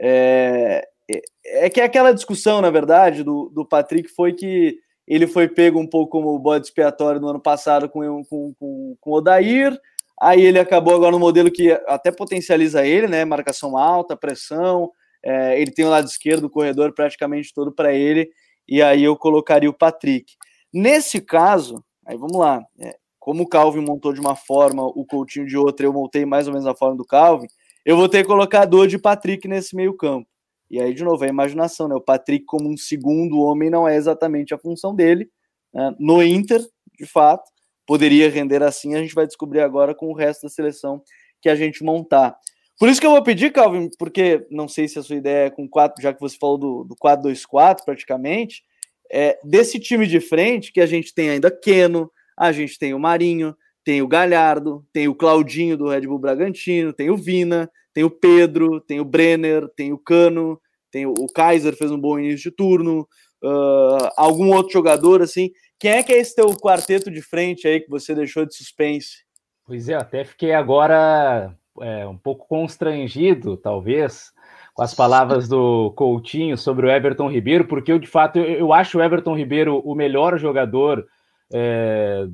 [0.00, 5.26] É, é, é que é aquela discussão, na verdade, do, do Patrick foi que ele
[5.26, 9.14] foi pego um pouco como bode expiatório no ano passado com, com, com, com o
[9.14, 9.78] Odair.
[10.20, 13.24] Aí ele acabou agora no modelo que até potencializa ele, né?
[13.24, 14.90] Marcação alta, pressão.
[15.22, 18.30] É, ele tem o lado esquerdo, o corredor praticamente todo para ele.
[18.66, 20.34] E aí eu colocaria o Patrick.
[20.72, 22.62] Nesse caso, Aí vamos lá.
[22.78, 26.46] É, como o Calvin montou de uma forma, o Coutinho de outra, eu montei mais
[26.46, 27.46] ou menos a forma do Calvin,
[27.84, 30.28] eu vou ter que colocar dor de Patrick nesse meio campo.
[30.70, 31.94] E aí, de novo, é a imaginação, né?
[31.94, 35.28] O Patrick como um segundo homem não é exatamente a função dele.
[35.72, 35.94] Né?
[35.98, 36.60] No Inter,
[36.98, 37.50] de fato,
[37.86, 41.02] poderia render assim, a gente vai descobrir agora com o resto da seleção
[41.40, 42.36] que a gente montar.
[42.78, 45.50] Por isso que eu vou pedir, Calvin, porque não sei se a sua ideia é
[45.50, 48.64] com quatro, já que você falou do, do 4-2-4 praticamente,
[49.12, 52.98] é, desse time de frente que a gente tem ainda Keno, a gente tem o
[52.98, 53.54] Marinho,
[53.84, 58.10] tem o Galhardo, tem o Claudinho do Red Bull Bragantino, tem o Vina, tem o
[58.10, 60.58] Pedro, tem o Brenner, tem o Cano,
[60.90, 63.06] tem o, o Kaiser fez um bom início de turno,
[63.42, 65.50] uh, algum outro jogador assim.
[65.78, 69.24] Quem é que é esse teu quarteto de frente aí que você deixou de suspense?
[69.66, 74.32] Pois é, até fiquei agora é, um pouco constrangido, talvez,
[74.72, 78.72] com as palavras do Coutinho sobre o Everton Ribeiro, porque eu, de fato, eu, eu
[78.72, 81.06] acho o Everton Ribeiro o melhor jogador
[81.52, 82.26] é,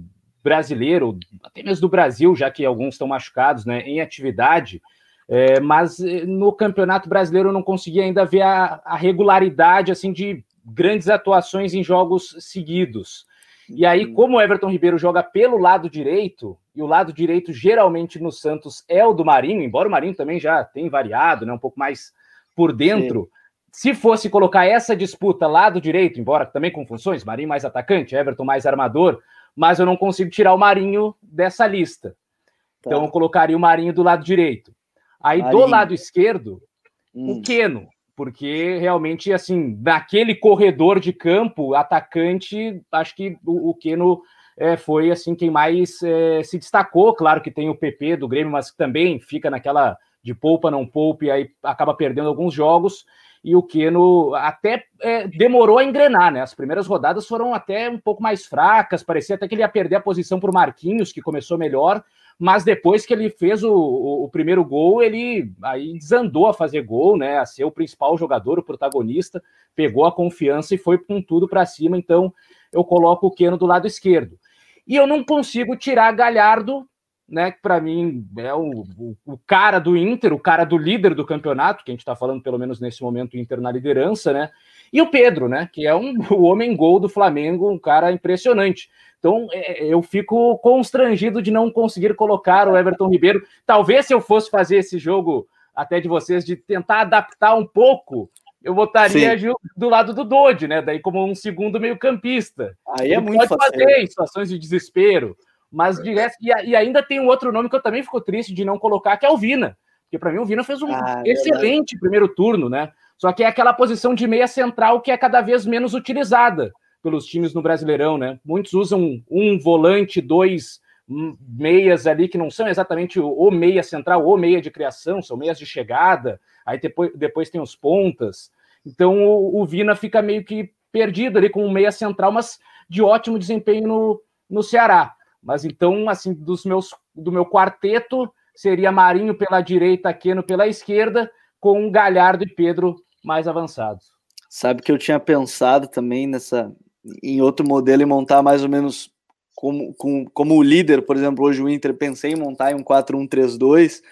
[0.43, 4.83] brasileiro, até mesmo do Brasil, já que alguns estão machucados né, em atividade.
[5.29, 10.13] É, mas eh, no Campeonato Brasileiro eu não consegui ainda ver a, a, regularidade assim
[10.13, 13.27] de grandes atuações em jogos seguidos.
[13.69, 14.15] E aí, uhum.
[14.15, 18.85] como o Everton Ribeiro joga pelo lado direito, e o lado direito geralmente no Santos
[18.89, 22.13] é o do Marinho, embora o Marinho também já tenha variado, né, um pouco mais
[22.57, 23.31] por dentro.
[23.71, 23.91] Sim.
[23.93, 28.45] Se fosse colocar essa disputa lado direito, embora também com funções, Marinho mais atacante, Everton
[28.45, 29.21] mais armador,
[29.57, 32.11] mas eu não consigo tirar o Marinho dessa lista.
[32.83, 32.91] Tá.
[32.91, 34.75] Então eu colocaria o Marinho do lado direito.
[35.23, 35.63] Aí Marinho.
[35.63, 36.63] do lado esquerdo,
[37.15, 37.33] hum.
[37.33, 44.23] o Queno, porque realmente, assim, naquele corredor de campo, atacante, acho que o, o Keno
[44.59, 47.15] é, foi, assim, quem mais é, se destacou.
[47.15, 51.27] Claro que tem o PP do Grêmio, mas também fica naquela de poupa, não poupe,
[51.27, 53.07] e aí acaba perdendo alguns jogos.
[53.43, 56.43] E o Keno até é, demorou a engrenar, né?
[56.43, 59.97] As primeiras rodadas foram até um pouco mais fracas, parecia até que ele ia perder
[59.97, 62.05] a posição para o Marquinhos, que começou melhor,
[62.39, 66.83] mas depois que ele fez o, o, o, primeiro gol, ele aí desandou a fazer
[66.83, 69.43] gol, né, a ser o principal jogador, o protagonista,
[69.75, 72.33] pegou a confiança e foi com tudo para cima, então
[72.73, 74.39] eu coloco o Keno do lado esquerdo.
[74.87, 76.87] E eu não consigo tirar Galhardo,
[77.31, 81.15] né, que para mim é o, o, o, cara do Inter, o cara do líder
[81.15, 84.51] do campeonato, que a gente está falando pelo menos nesse momento Inter na liderança, né,
[84.93, 88.91] e o Pedro, né, que é um, o homem gol do Flamengo, um cara impressionante.
[89.19, 93.47] Então, é, eu fico constrangido de não conseguir colocar o Everton Ribeiro.
[93.67, 98.31] Talvez se eu fosse fazer esse jogo até de vocês, de tentar adaptar um pouco,
[98.63, 99.53] eu botaria Sim.
[99.77, 100.83] do lado do Dodge, né?
[100.83, 102.77] Daí como um segundo meio-campista.
[102.99, 105.37] Aí é Ele muito pode fazer em situações de desespero.
[105.71, 108.53] Mas de resto, e, e, ainda tem um outro nome que eu também fico triste
[108.53, 109.79] de não colocar, que é o Vina.
[110.05, 112.01] Porque para mim o Vina fez um ah, é excelente verdade.
[112.01, 112.91] primeiro turno, né?
[113.17, 117.27] Só que é aquela posição de meia central que é cada vez menos utilizada pelos
[117.27, 118.41] times no Brasileirão, né?
[118.45, 124.39] Muitos usam um volante, dois meias ali que não são exatamente o meia central ou
[124.39, 126.41] meia de criação, são meias de chegada.
[126.65, 128.51] Aí depois, depois tem os pontas.
[128.87, 132.59] Então o, o Vina fica meio que perdido ali com um meia central, mas
[132.89, 135.15] de ótimo desempenho no, no Ceará.
[135.43, 141.31] Mas então, assim, dos meus do meu quarteto seria Marinho pela direita, Queno pela esquerda,
[141.59, 144.13] com Galhardo e Pedro mais avançados.
[144.49, 146.73] Sabe que eu tinha pensado também nessa
[147.23, 149.11] em outro modelo e montar mais ou menos
[149.55, 152.85] como, com, como o líder, por exemplo, hoje o Inter pensei em montar em um
[152.85, 154.03] 4-1-3-2,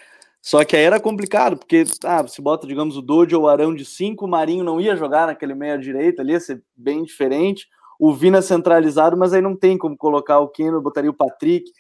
[0.43, 3.74] só que aí era complicado, porque ah, se bota, digamos, o Dojo ou o Arão
[3.74, 7.66] de 5, o Marinho não ia jogar naquele meia-direita ali, ia ser bem diferente,
[7.99, 11.70] o Vina centralizado, mas aí não tem como colocar o Keno, botaria o Patrick.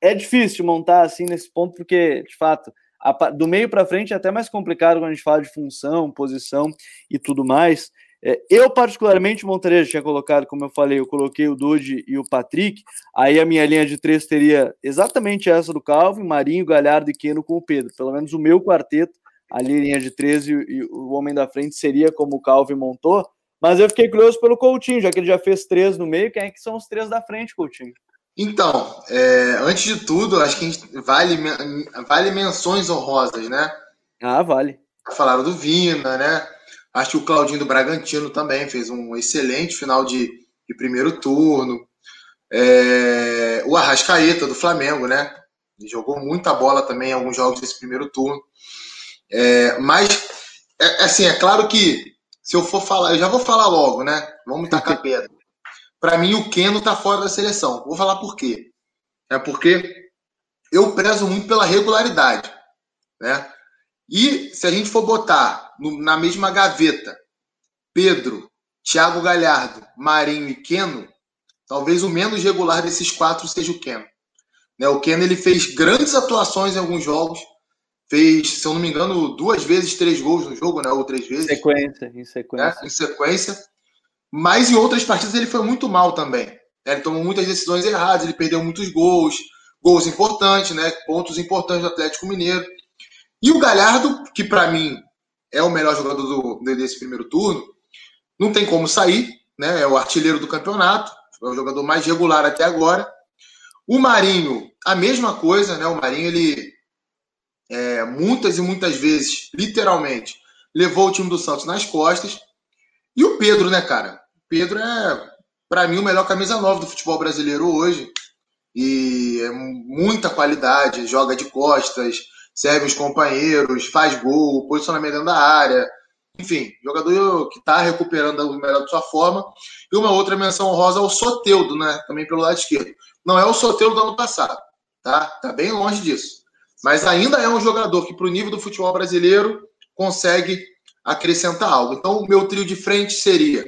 [0.00, 4.16] É difícil montar assim nesse ponto, porque, de fato, a, do meio para frente é
[4.16, 6.70] até mais complicado quando a gente fala de função, posição
[7.10, 7.90] e tudo mais.
[8.24, 12.24] É, eu, particularmente, montaria, tinha colocado, como eu falei, eu coloquei o Dude e o
[12.28, 12.82] Patrick.
[13.14, 17.44] Aí a minha linha de três teria exatamente essa do Calvin, Marinho, Galhardo e Keno
[17.44, 17.92] com o Pedro.
[17.96, 19.16] Pelo menos o meu quarteto,
[19.50, 23.24] a linha de três e, e o homem da frente seria como o Calvin montou.
[23.60, 26.30] Mas eu fiquei curioso pelo Coutinho, já que ele já fez três no meio.
[26.30, 27.92] Quem é que são os três da frente, Coutinho?
[28.36, 31.36] Então, é, antes de tudo, acho que a gente vale,
[32.06, 33.68] vale menções honrosas, né?
[34.22, 34.78] Ah, vale.
[35.12, 36.48] Falaram do Vina, né?
[36.94, 40.28] Acho que o Claudinho do Bragantino também fez um excelente final de,
[40.68, 41.84] de primeiro turno.
[42.52, 45.34] É, o Arrascaeta do Flamengo, né?
[45.78, 48.40] Ele jogou muita bola também em alguns jogos desse primeiro turno.
[49.30, 50.28] É, mas,
[50.80, 52.17] é, assim, é claro que
[52.48, 54.26] se eu for falar, eu já vou falar logo, né?
[54.46, 55.28] Vamos tacar pedra.
[56.00, 57.84] Para mim, o Keno tá fora da seleção.
[57.84, 58.70] Vou falar por quê.
[59.30, 60.08] É porque
[60.72, 62.50] eu prezo muito pela regularidade,
[63.20, 63.52] né?
[64.08, 67.14] E se a gente for botar no, na mesma gaveta
[67.92, 68.50] Pedro,
[68.82, 71.06] Thiago Galhardo, Marinho e Keno,
[71.66, 74.06] talvez o menos regular desses quatro seja o Keno.
[74.78, 77.40] Né, o Keno ele fez grandes atuações em alguns jogos,
[78.08, 81.28] fez, se eu não me engano, duas vezes três gols no jogo, né, ou três
[81.28, 81.46] vezes.
[81.46, 82.66] Sequência, em sequência.
[82.66, 83.58] Né, em sequência.
[84.30, 86.46] Mas em outras partidas ele foi muito mal também.
[86.46, 89.36] Né, ele tomou muitas decisões erradas, ele perdeu muitos gols,
[89.82, 92.64] gols importantes, né, pontos importantes do Atlético Mineiro.
[93.42, 94.96] E o Galhardo, que para mim
[95.52, 97.62] é o melhor jogador do, desse primeiro turno,
[98.38, 99.28] não tem como sair,
[99.58, 99.80] né?
[99.82, 101.10] É o artilheiro do campeonato,
[101.42, 103.08] é o jogador mais regular até agora.
[103.86, 105.86] O Marinho, a mesma coisa, né?
[105.86, 106.72] O Marinho, ele
[107.70, 110.36] é, muitas e muitas vezes, literalmente,
[110.74, 112.38] levou o time do Santos nas costas.
[113.16, 114.14] E o Pedro, né, cara?
[114.14, 115.30] O Pedro é,
[115.68, 118.10] para mim, o melhor camisa nova do futebol brasileiro hoje.
[118.74, 122.20] E é muita qualidade, joga de costas,
[122.54, 125.88] serve os companheiros, faz gol, posicionamento dentro da área.
[126.38, 129.44] Enfim, jogador que está recuperando o melhor de sua forma.
[129.92, 132.00] E uma outra menção honrosa ao Soteudo, né?
[132.06, 132.94] Também pelo lado esquerdo.
[133.26, 134.56] Não é o Soteudo do ano passado,
[135.02, 135.26] tá?
[135.42, 136.37] Tá bem longe disso.
[136.82, 140.64] Mas ainda é um jogador que, para o nível do futebol brasileiro, consegue
[141.04, 141.94] acrescentar algo.
[141.94, 143.64] Então, o meu trio de frente seria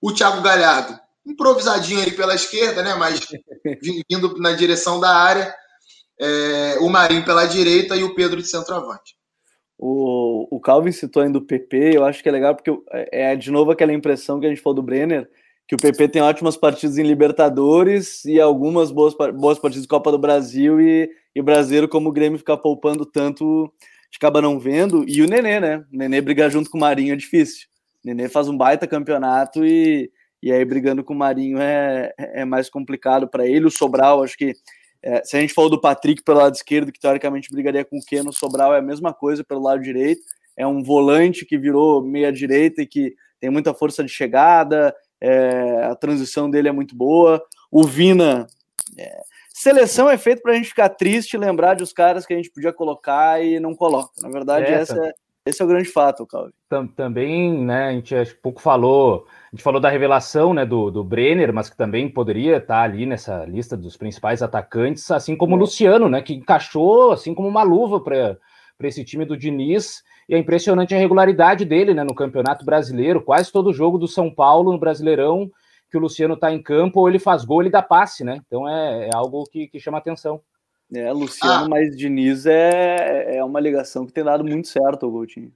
[0.00, 2.94] o Thiago Galhardo, improvisadinho aí pela esquerda, né?
[2.94, 3.20] Mas
[4.08, 5.54] vindo na direção da área.
[6.22, 9.16] É, o Marinho pela direita e o Pedro de centroavante.
[9.78, 13.36] O, o Calvin citou ainda o PP, eu acho que é legal porque é, é
[13.36, 15.26] de novo aquela impressão que a gente falou do Brenner,
[15.66, 20.12] que o PP tem ótimas partidas em Libertadores e algumas boas, boas partidas de Copa
[20.12, 23.72] do Brasil e, e brasileiro, como o Grêmio fica poupando tanto,
[24.16, 25.04] acaba não vendo.
[25.08, 25.84] E o Nenê, né?
[25.92, 27.68] O Nenê brigar junto com o Marinho é difícil.
[28.04, 30.10] O Nenê faz um baita campeonato e,
[30.42, 33.66] e aí brigando com o Marinho é, é mais complicado para ele.
[33.66, 34.54] O Sobral, acho que
[35.02, 38.04] é, se a gente falou do Patrick pelo lado esquerdo, que teoricamente brigaria com o
[38.04, 40.22] Keno, Sobral é a mesma coisa pelo lado direito.
[40.56, 45.94] É um volante que virou meia-direita e que tem muita força de chegada, é, a
[45.94, 47.42] transição dele é muito boa.
[47.70, 48.46] O Vina.
[48.98, 49.22] É,
[49.60, 52.36] seleção é feito para a gente ficar triste e lembrar de os caras que a
[52.36, 54.10] gente podia colocar e não coloca.
[54.22, 55.12] Na verdade, é, essa, é,
[55.44, 56.52] esse é o grande fato, Calvin.
[56.96, 61.02] Também, né, a gente acho, pouco falou a gente falou da revelação né, do, do
[61.02, 65.58] Brenner, mas que também poderia estar ali nessa lista dos principais atacantes, assim como o
[65.58, 65.60] é.
[65.60, 68.38] Luciano, né, que encaixou assim como uma luva para
[68.84, 70.04] esse time do Diniz.
[70.28, 73.20] E é impressionante a regularidade dele né, no Campeonato Brasileiro.
[73.20, 75.50] Quase todo jogo do São Paulo no Brasileirão
[75.90, 78.40] que o Luciano está em campo, ou ele faz gol, ele dá passe, né?
[78.46, 80.40] Então é, é algo que, que, chama atenção.
[80.92, 81.68] É, Luciano ah.
[81.68, 85.52] mais Diniz é, é uma ligação que tem dado muito certo ao Coutinho.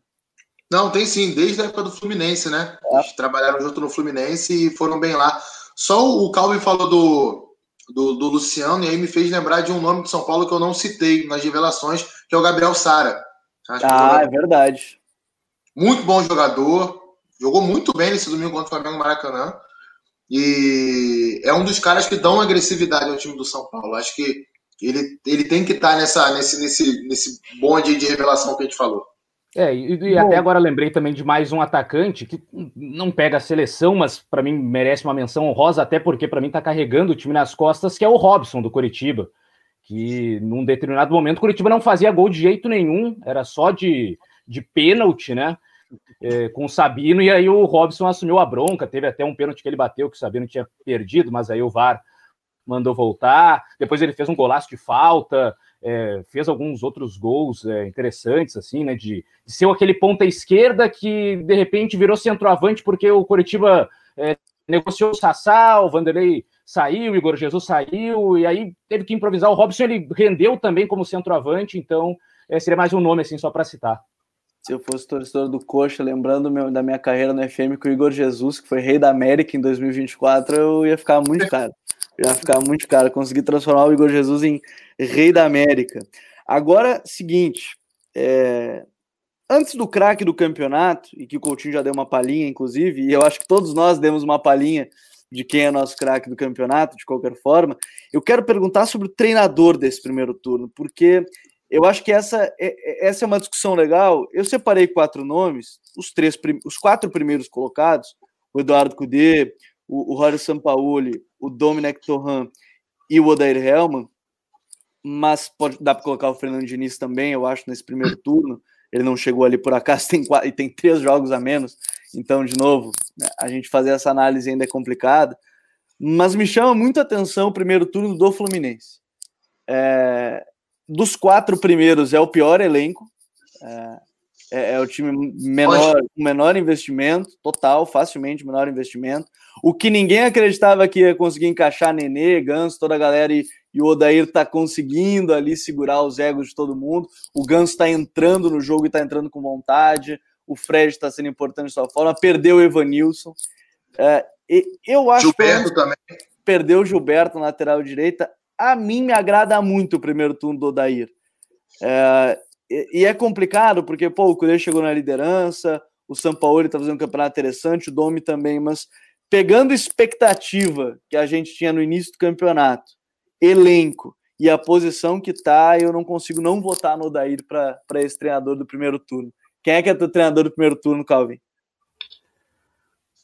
[0.70, 2.76] Não, tem sim, desde a época do Fluminense, né?
[2.84, 2.94] É.
[2.96, 5.40] Eles trabalharam junto no Fluminense e foram bem lá.
[5.76, 7.56] Só o Calvin falou do,
[7.90, 10.54] do, do, Luciano e aí me fez lembrar de um nome de São Paulo que
[10.54, 13.24] eu não citei nas revelações, que é o Gabriel Sara.
[13.68, 14.98] ah, é, é verdade.
[15.76, 17.00] Muito bom jogador,
[17.40, 19.54] jogou muito bem nesse domingo contra o Flamengo Maracanã.
[20.30, 23.94] E é um dos caras que dão agressividade ao time do São Paulo.
[23.94, 24.44] Acho que
[24.80, 28.76] ele, ele tem que estar nessa, nesse, nesse, nesse bonde de revelação que a gente
[28.76, 29.04] falou.
[29.56, 32.42] É, e, e até agora lembrei também de mais um atacante que
[32.74, 36.48] não pega a seleção, mas para mim merece uma menção honrosa, até porque para mim
[36.48, 39.28] está carregando o time nas costas, que é o Robson do Curitiba.
[39.84, 44.18] Que num determinado momento o Curitiba não fazia gol de jeito nenhum, era só de,
[44.48, 45.56] de pênalti, né?
[46.22, 48.86] É, com o Sabino, e aí o Robson assumiu a bronca.
[48.86, 51.70] Teve até um pênalti que ele bateu, que o Sabino tinha perdido, mas aí o
[51.70, 52.02] VAR
[52.66, 53.62] mandou voltar.
[53.78, 55.54] Depois ele fez um golaço de falta
[55.84, 58.94] é, fez alguns outros gols é, interessantes, assim, né?
[58.94, 64.38] De, de, ser aquele ponta esquerda que de repente virou centroavante porque o Coritiba é,
[64.66, 69.50] negociou o Sassá, o Vanderlei saiu, o Igor Jesus saiu, e aí teve que improvisar.
[69.50, 72.16] O Robson ele rendeu também como centroavante, então
[72.48, 74.00] é, seria mais um nome, assim, só para citar.
[74.66, 77.92] Se eu fosse torcedor do Coxa, lembrando meu, da minha carreira no FM com o
[77.92, 81.70] Igor Jesus, que foi rei da América em 2024, eu ia ficar muito caro.
[82.18, 83.10] Ia ficar muito caro.
[83.10, 84.62] Conseguir transformar o Igor Jesus em
[84.98, 86.00] rei da América.
[86.46, 87.76] Agora, seguinte,
[88.14, 88.86] é...
[89.50, 93.12] antes do craque do campeonato, e que o Coutinho já deu uma palhinha, inclusive, e
[93.12, 94.88] eu acho que todos nós demos uma palhinha
[95.30, 97.76] de quem é nosso craque do campeonato, de qualquer forma,
[98.10, 101.26] eu quero perguntar sobre o treinador desse primeiro turno, porque
[101.74, 104.28] eu acho que essa é, é, essa é uma discussão legal.
[104.32, 108.14] Eu separei quatro nomes, os três, os quatro primeiros colocados,
[108.52, 109.52] o Eduardo Cudê,
[109.88, 112.46] o, o Rory Sampaoli, o Dominic Torran
[113.10, 114.08] e o Odair Helman,
[115.02, 118.62] mas pode dar para colocar o Fernando Diniz também, eu acho, nesse primeiro turno.
[118.92, 121.76] Ele não chegou ali por acaso, tem quatro, e tem três jogos a menos.
[122.14, 125.36] Então, de novo, né, a gente fazer essa análise ainda é complicado.
[125.98, 129.00] Mas me chama muito a atenção o primeiro turno do Fluminense.
[129.68, 130.44] É,
[130.88, 133.06] dos quatro primeiros, é o pior elenco.
[133.62, 134.00] É,
[134.52, 139.26] é, é o time menor, menor investimento, total, facilmente menor investimento.
[139.62, 143.82] O que ninguém acreditava que ia conseguir encaixar Nenê, Ganso, toda a galera e, e
[143.82, 147.08] o Odair tá conseguindo ali segurar os egos de todo mundo.
[147.34, 150.20] O Ganso está entrando no jogo e está entrando com vontade.
[150.46, 152.14] O Fred está sendo importante de sua forma.
[152.14, 153.34] Perdeu o Evanilson.
[153.98, 154.24] É,
[154.86, 155.96] eu acho Gilberto que também.
[156.44, 158.30] Perdeu o Gilberto na lateral direita.
[158.58, 161.08] A mim me agrada muito o primeiro turno do Odair.
[161.82, 162.38] É,
[162.70, 166.94] e, é complicado, porque, pô, o Cudê chegou na liderança, o São Paulo está fazendo
[166.94, 168.86] um campeonato interessante, o Domi também, mas
[169.30, 172.92] pegando expectativa que a gente tinha no início do campeonato,
[173.40, 178.18] elenco e a posição que tá, eu não consigo não votar no Odair para esse
[178.18, 179.32] treinador do primeiro turno.
[179.62, 181.38] Quem é que é o treinador do primeiro turno, Calvin?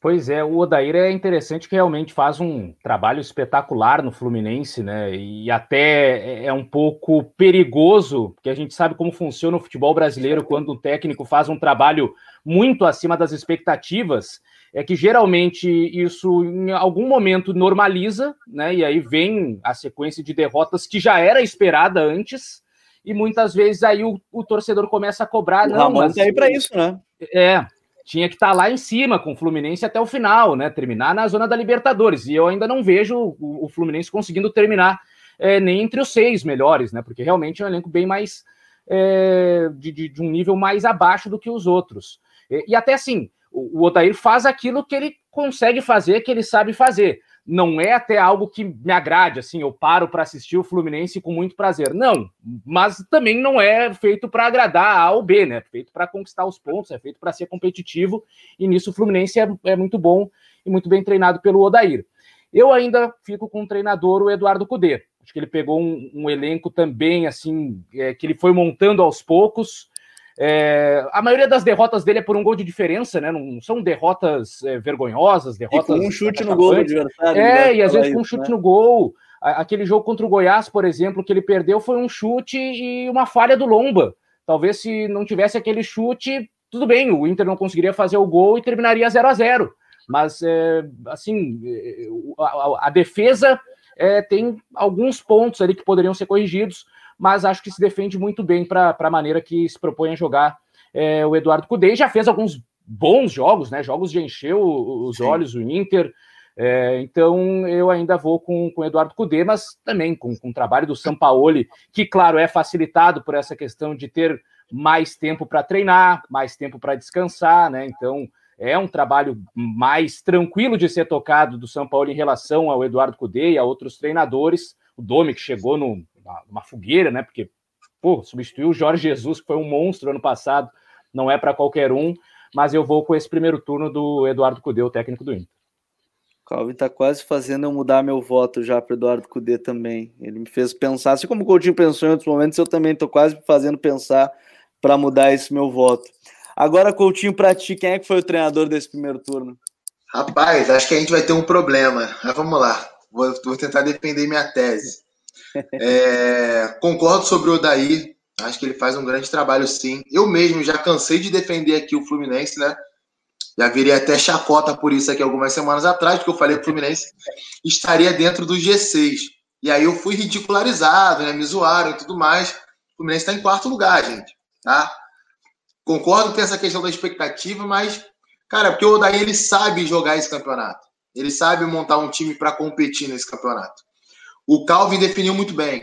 [0.01, 5.15] Pois é, o Odair é interessante que realmente faz um trabalho espetacular no Fluminense, né?
[5.15, 9.93] E até é, é um pouco perigoso, porque a gente sabe como funciona o futebol
[9.93, 14.41] brasileiro quando um técnico faz um trabalho muito acima das expectativas,
[14.73, 18.75] é que geralmente isso em algum momento normaliza, né?
[18.75, 22.63] E aí vem a sequência de derrotas que já era esperada antes,
[23.05, 25.67] e muitas vezes aí o, o torcedor começa a cobrar.
[25.67, 26.99] O não, Ramon mas, tá aí para isso, né?
[27.35, 27.67] É,
[28.11, 30.69] tinha que estar tá lá em cima com o Fluminense até o final, né?
[30.69, 32.27] Terminar na zona da Libertadores.
[32.27, 34.99] E eu ainda não vejo o, Fluminense conseguindo terminar
[35.39, 37.03] é, nem entre os seis melhores, né?
[37.03, 38.43] Porque realmente é um elenco bem mais
[38.89, 42.21] é, de, de, de, um nível mais abaixo do que os outros.
[42.51, 46.43] E, e até assim, o, o Odair faz aquilo que ele consegue fazer, que ele
[46.43, 50.63] sabe fazer não é até algo que me agrade, assim, eu paro para assistir o
[50.63, 51.93] Fluminense com muito prazer.
[51.93, 52.31] Não,
[52.65, 55.57] mas também não é feito para agradar A ou B, né?
[55.57, 58.25] É feito para conquistar os pontos, é feito para ser competitivo,
[58.59, 60.31] e nisso o Fluminense é, é, muito bom
[60.65, 62.07] e muito bem treinado pelo Odair.
[62.53, 65.05] Eu ainda fico com o treinador, o Eduardo Cudê.
[65.23, 69.23] Acho que ele pegou um, um elenco também, assim, é, que ele foi montando aos
[69.23, 69.90] poucos,
[70.43, 73.31] é, a maioria das derrotas dele é por um gol de diferença, né?
[73.31, 75.85] Não são derrotas é, vergonhosas, derrotas.
[75.85, 77.39] E com um chute no gol do adversário.
[77.39, 77.75] É, né?
[77.75, 78.57] e às vezes com um chute né?
[78.57, 79.15] no gol.
[79.43, 83.27] Aquele jogo contra o Goiás, por exemplo, que ele perdeu foi um chute e uma
[83.27, 84.15] falha do Lomba.
[84.47, 88.57] Talvez se não tivesse aquele chute, tudo bem, o Inter não conseguiria fazer o gol
[88.57, 89.73] e terminaria 0 a 0
[90.09, 93.61] Mas, é, assim, é, a, a defesa
[93.97, 96.87] é, tem alguns pontos ali que poderiam ser corrigidos
[97.21, 100.57] mas acho que se defende muito bem para a maneira que se propõe a jogar
[100.95, 101.95] é, o Eduardo Cudê.
[101.95, 103.83] Já fez alguns bons jogos, né?
[103.83, 105.25] Jogos de encher os Sim.
[105.25, 106.11] olhos, o Inter.
[106.57, 110.55] É, então eu ainda vou com, com o Eduardo Cudê, mas também com, com o
[110.55, 114.41] trabalho do Sampaoli, que, claro, é facilitado por essa questão de ter
[114.73, 117.87] mais tempo para treinar, mais tempo para descansar, né?
[117.87, 118.27] Então
[118.59, 123.17] é um trabalho mais tranquilo de ser tocado do São Paulo em relação ao Eduardo
[123.19, 124.75] Cudê e a outros treinadores.
[124.97, 126.03] O Domi, que chegou no,
[126.49, 127.23] uma fogueira, né?
[127.23, 127.51] Porque,
[128.01, 130.71] pô, substituiu o Jorge Jesus, que foi um monstro ano passado,
[131.13, 132.15] não é para qualquer um,
[132.55, 135.49] mas eu vou com esse primeiro turno do Eduardo Cudê, o técnico do Inter.
[136.51, 140.13] Calvin tá quase fazendo eu mudar meu voto já para Eduardo Cudê também.
[140.21, 143.09] Ele me fez pensar, assim como o Coutinho pensou em outros momentos, eu também tô
[143.09, 144.33] quase fazendo pensar
[144.81, 146.11] para mudar esse meu voto.
[146.57, 149.57] Agora, Coutinho, para ti, quem é que foi o treinador desse primeiro turno?
[150.13, 152.09] Rapaz, acho que a gente vai ter um problema.
[152.25, 155.03] Mas vamos lá, vou, vou tentar defender minha tese.
[155.75, 158.17] É, concordo sobre o Odair.
[158.41, 160.03] Acho que ele faz um grande trabalho, sim.
[160.11, 162.75] Eu mesmo já cansei de defender aqui o Fluminense, né?
[163.59, 166.65] Já virei até chacota por isso aqui algumas semanas atrás, porque eu falei que o
[166.65, 167.13] Fluminense
[167.65, 169.17] estaria dentro do G6.
[169.63, 171.33] E aí eu fui ridicularizado, né?
[171.33, 172.51] Me zoaram e tudo mais.
[172.51, 174.35] O Fluminense está em quarto lugar, gente.
[174.63, 174.91] Tá?
[175.85, 178.05] Concordo com essa questão da expectativa, mas,
[178.49, 180.87] cara, porque o Odair ele sabe jogar esse campeonato.
[181.15, 183.83] Ele sabe montar um time para competir nesse campeonato.
[184.53, 185.81] O Calvin definiu muito bem.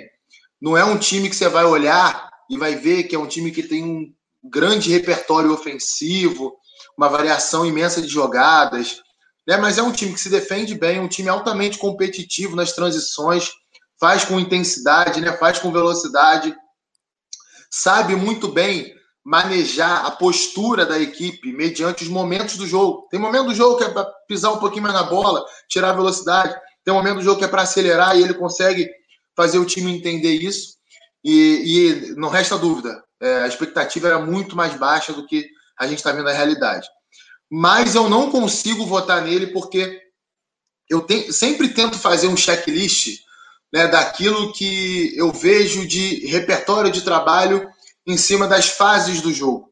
[0.62, 3.50] Não é um time que você vai olhar e vai ver que é um time
[3.50, 4.14] que tem um
[4.44, 6.54] grande repertório ofensivo,
[6.98, 9.02] uma variação imensa de jogadas,
[9.48, 9.56] né?
[9.56, 13.52] Mas é um time que se defende bem, um time altamente competitivo nas transições,
[13.98, 15.32] faz com intensidade, né?
[15.38, 16.54] Faz com velocidade,
[17.72, 18.94] sabe muito bem
[19.24, 23.08] manejar a postura da equipe mediante os momentos do jogo.
[23.10, 26.67] Tem momento do jogo que é pisar um pouquinho mais na bola, tirar a velocidade.
[26.88, 28.90] Tem um momento do jogo que é para acelerar e ele consegue
[29.36, 30.78] fazer o time entender isso.
[31.22, 31.34] E,
[31.66, 35.98] e não resta dúvida, é, a expectativa era muito mais baixa do que a gente
[35.98, 36.88] está vendo na realidade.
[37.52, 40.02] Mas eu não consigo votar nele porque
[40.90, 43.20] eu sempre tento fazer um checklist
[43.74, 47.68] né, daquilo que eu vejo de repertório de trabalho
[48.06, 49.70] em cima das fases do jogo.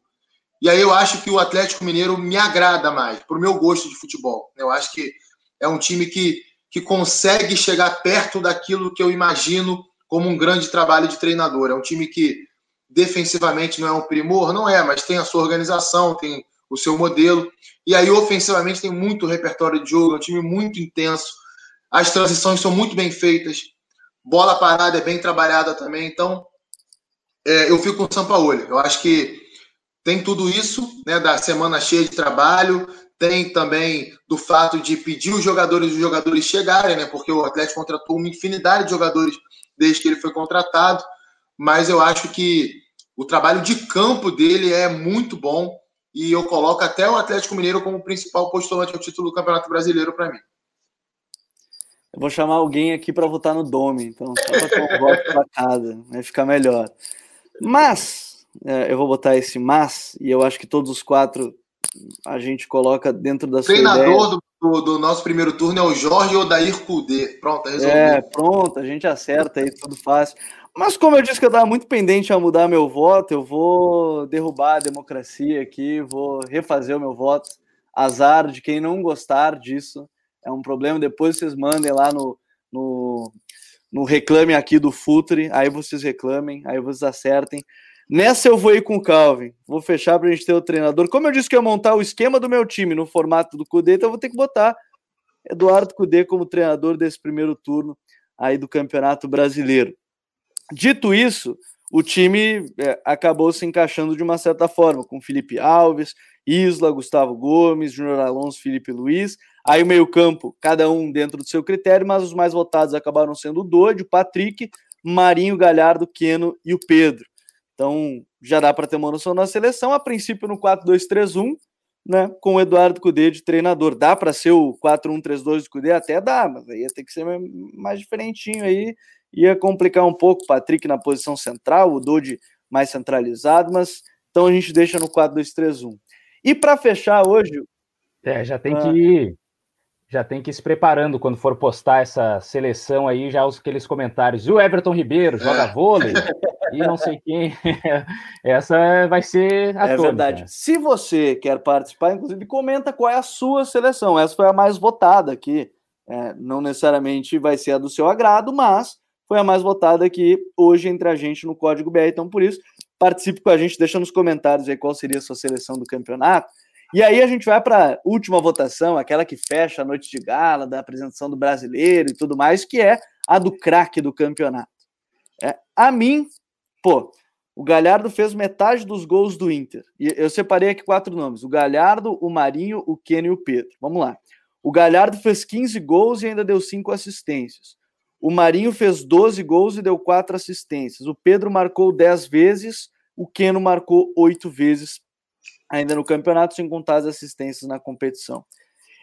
[0.60, 3.88] E aí eu acho que o Atlético Mineiro me agrada mais, para o meu gosto
[3.88, 4.52] de futebol.
[4.54, 5.14] Eu acho que
[5.58, 6.44] é um time que
[6.76, 11.70] que consegue chegar perto daquilo que eu imagino como um grande trabalho de treinador.
[11.70, 12.44] É um time que
[12.86, 16.98] defensivamente não é um primor, não é, mas tem a sua organização, tem o seu
[16.98, 17.50] modelo.
[17.86, 21.32] E aí, ofensivamente, tem muito repertório de jogo, é um time muito intenso.
[21.90, 23.58] As transições são muito bem feitas.
[24.22, 26.06] Bola parada é bem trabalhada também.
[26.06, 26.44] Então,
[27.46, 28.66] é, eu fico com o Sampaoli.
[28.68, 29.40] Eu acho que
[30.04, 32.86] tem tudo isso, né, da semana cheia de trabalho,
[33.18, 37.06] tem também do fato de pedir os jogadores os jogadores chegarem, né?
[37.06, 39.34] Porque o Atlético contratou uma infinidade de jogadores
[39.76, 41.02] desde que ele foi contratado,
[41.56, 42.82] mas eu acho que
[43.16, 45.74] O trabalho de campo dele é muito bom
[46.14, 50.12] e eu coloco até o Atlético Mineiro como principal postulante ao título do Campeonato Brasileiro
[50.12, 50.38] para mim.
[52.12, 55.44] Eu vou chamar alguém aqui para votar no Dome, então só para um voto para
[55.48, 56.90] cada, vai ficar melhor.
[57.60, 61.54] Mas, é, eu vou botar esse mas, e eu acho que todos os quatro
[62.26, 65.94] a gente coloca dentro da sua Treinador do, do, do, nosso primeiro turno é o
[65.94, 67.38] Jorge Odair Kudê.
[67.40, 67.96] Pronto, tá resolvido.
[67.96, 70.36] É, pronto, a gente acerta aí, tudo fácil.
[70.76, 74.26] Mas como eu disse que eu estava muito pendente a mudar meu voto, eu vou
[74.26, 77.48] derrubar a democracia aqui, vou refazer o meu voto.
[77.94, 80.08] Azar de quem não gostar disso.
[80.44, 80.98] É um problema.
[80.98, 82.38] Depois vocês mandem lá no,
[82.70, 83.32] no,
[83.90, 87.64] no reclame aqui do Futre, aí vocês reclamem, aí vocês acertem.
[88.08, 89.52] Nessa eu vou ir com o Calvin.
[89.66, 91.08] Vou fechar para a gente ter o treinador.
[91.08, 93.94] Como eu disse que ia montar o esquema do meu time no formato do Cudê,
[93.94, 94.76] então eu vou ter que botar
[95.50, 97.96] Eduardo Cudê como treinador desse primeiro turno
[98.38, 99.92] aí do Campeonato Brasileiro.
[100.72, 101.56] Dito isso,
[101.92, 106.14] o time é, acabou se encaixando de uma certa forma, com Felipe Alves,
[106.46, 109.36] Isla, Gustavo Gomes, Júnior Alonso, Felipe Luiz.
[109.66, 113.60] Aí o meio-campo, cada um dentro do seu critério, mas os mais votados acabaram sendo
[113.60, 114.70] o Dodi, o Patrick,
[115.02, 117.24] Marinho, Galhardo, Queno e o Pedro.
[117.76, 119.92] Então já dá para ter uma noção da seleção.
[119.92, 121.54] A princípio no 4-2-3-1,
[122.04, 123.94] né, com o Eduardo Cudê de treinador.
[123.94, 125.92] Dá para ser o 4-1-3-2 do Cudê?
[125.92, 127.24] Até dá, mas aí ia ter que ser
[127.74, 128.96] mais diferentinho aí
[129.36, 134.46] ia complicar um pouco o Patrick na posição central, o Dodi mais centralizado, mas então
[134.46, 135.96] a gente deixa no 4-2-3-1.
[136.42, 137.62] E para fechar hoje.
[138.24, 139.36] É, já tem ah, que ir,
[140.08, 143.86] já tem que ir se preparando quando for postar essa seleção aí, já os aqueles
[143.86, 144.46] comentários.
[144.46, 145.72] E o Everton Ribeiro joga é.
[145.72, 146.12] vôlei
[146.72, 147.52] e não sei quem.
[148.44, 150.44] essa vai ser a É verdade.
[150.46, 154.18] Se você quer participar, inclusive, comenta qual é a sua seleção.
[154.18, 155.70] Essa foi a mais votada aqui.
[156.08, 158.96] É, não necessariamente vai ser a do seu agrado, mas
[159.26, 162.06] foi a mais votada aqui hoje entre a gente no Código BR.
[162.06, 162.60] Então, por isso,
[162.96, 166.46] participe com a gente, deixa nos comentários aí qual seria a sua seleção do campeonato.
[166.96, 170.16] E aí a gente vai para a última votação, aquela que fecha a noite de
[170.16, 174.72] gala, da apresentação do brasileiro e tudo mais, que é a do craque do campeonato.
[175.42, 176.26] É, a mim,
[176.82, 177.12] pô,
[177.54, 179.84] o Galhardo fez metade dos gols do Inter.
[180.00, 183.76] E eu separei aqui quatro nomes: o Galhardo, o Marinho, o Kenny e o Pedro.
[183.78, 184.16] Vamos lá.
[184.62, 187.76] O Galhardo fez 15 gols e ainda deu cinco assistências.
[188.18, 191.06] O Marinho fez 12 gols e deu 4 assistências.
[191.06, 195.04] O Pedro marcou 10 vezes, o Keno marcou 8 vezes
[195.68, 198.44] ainda no campeonato, sem contar as assistências na competição.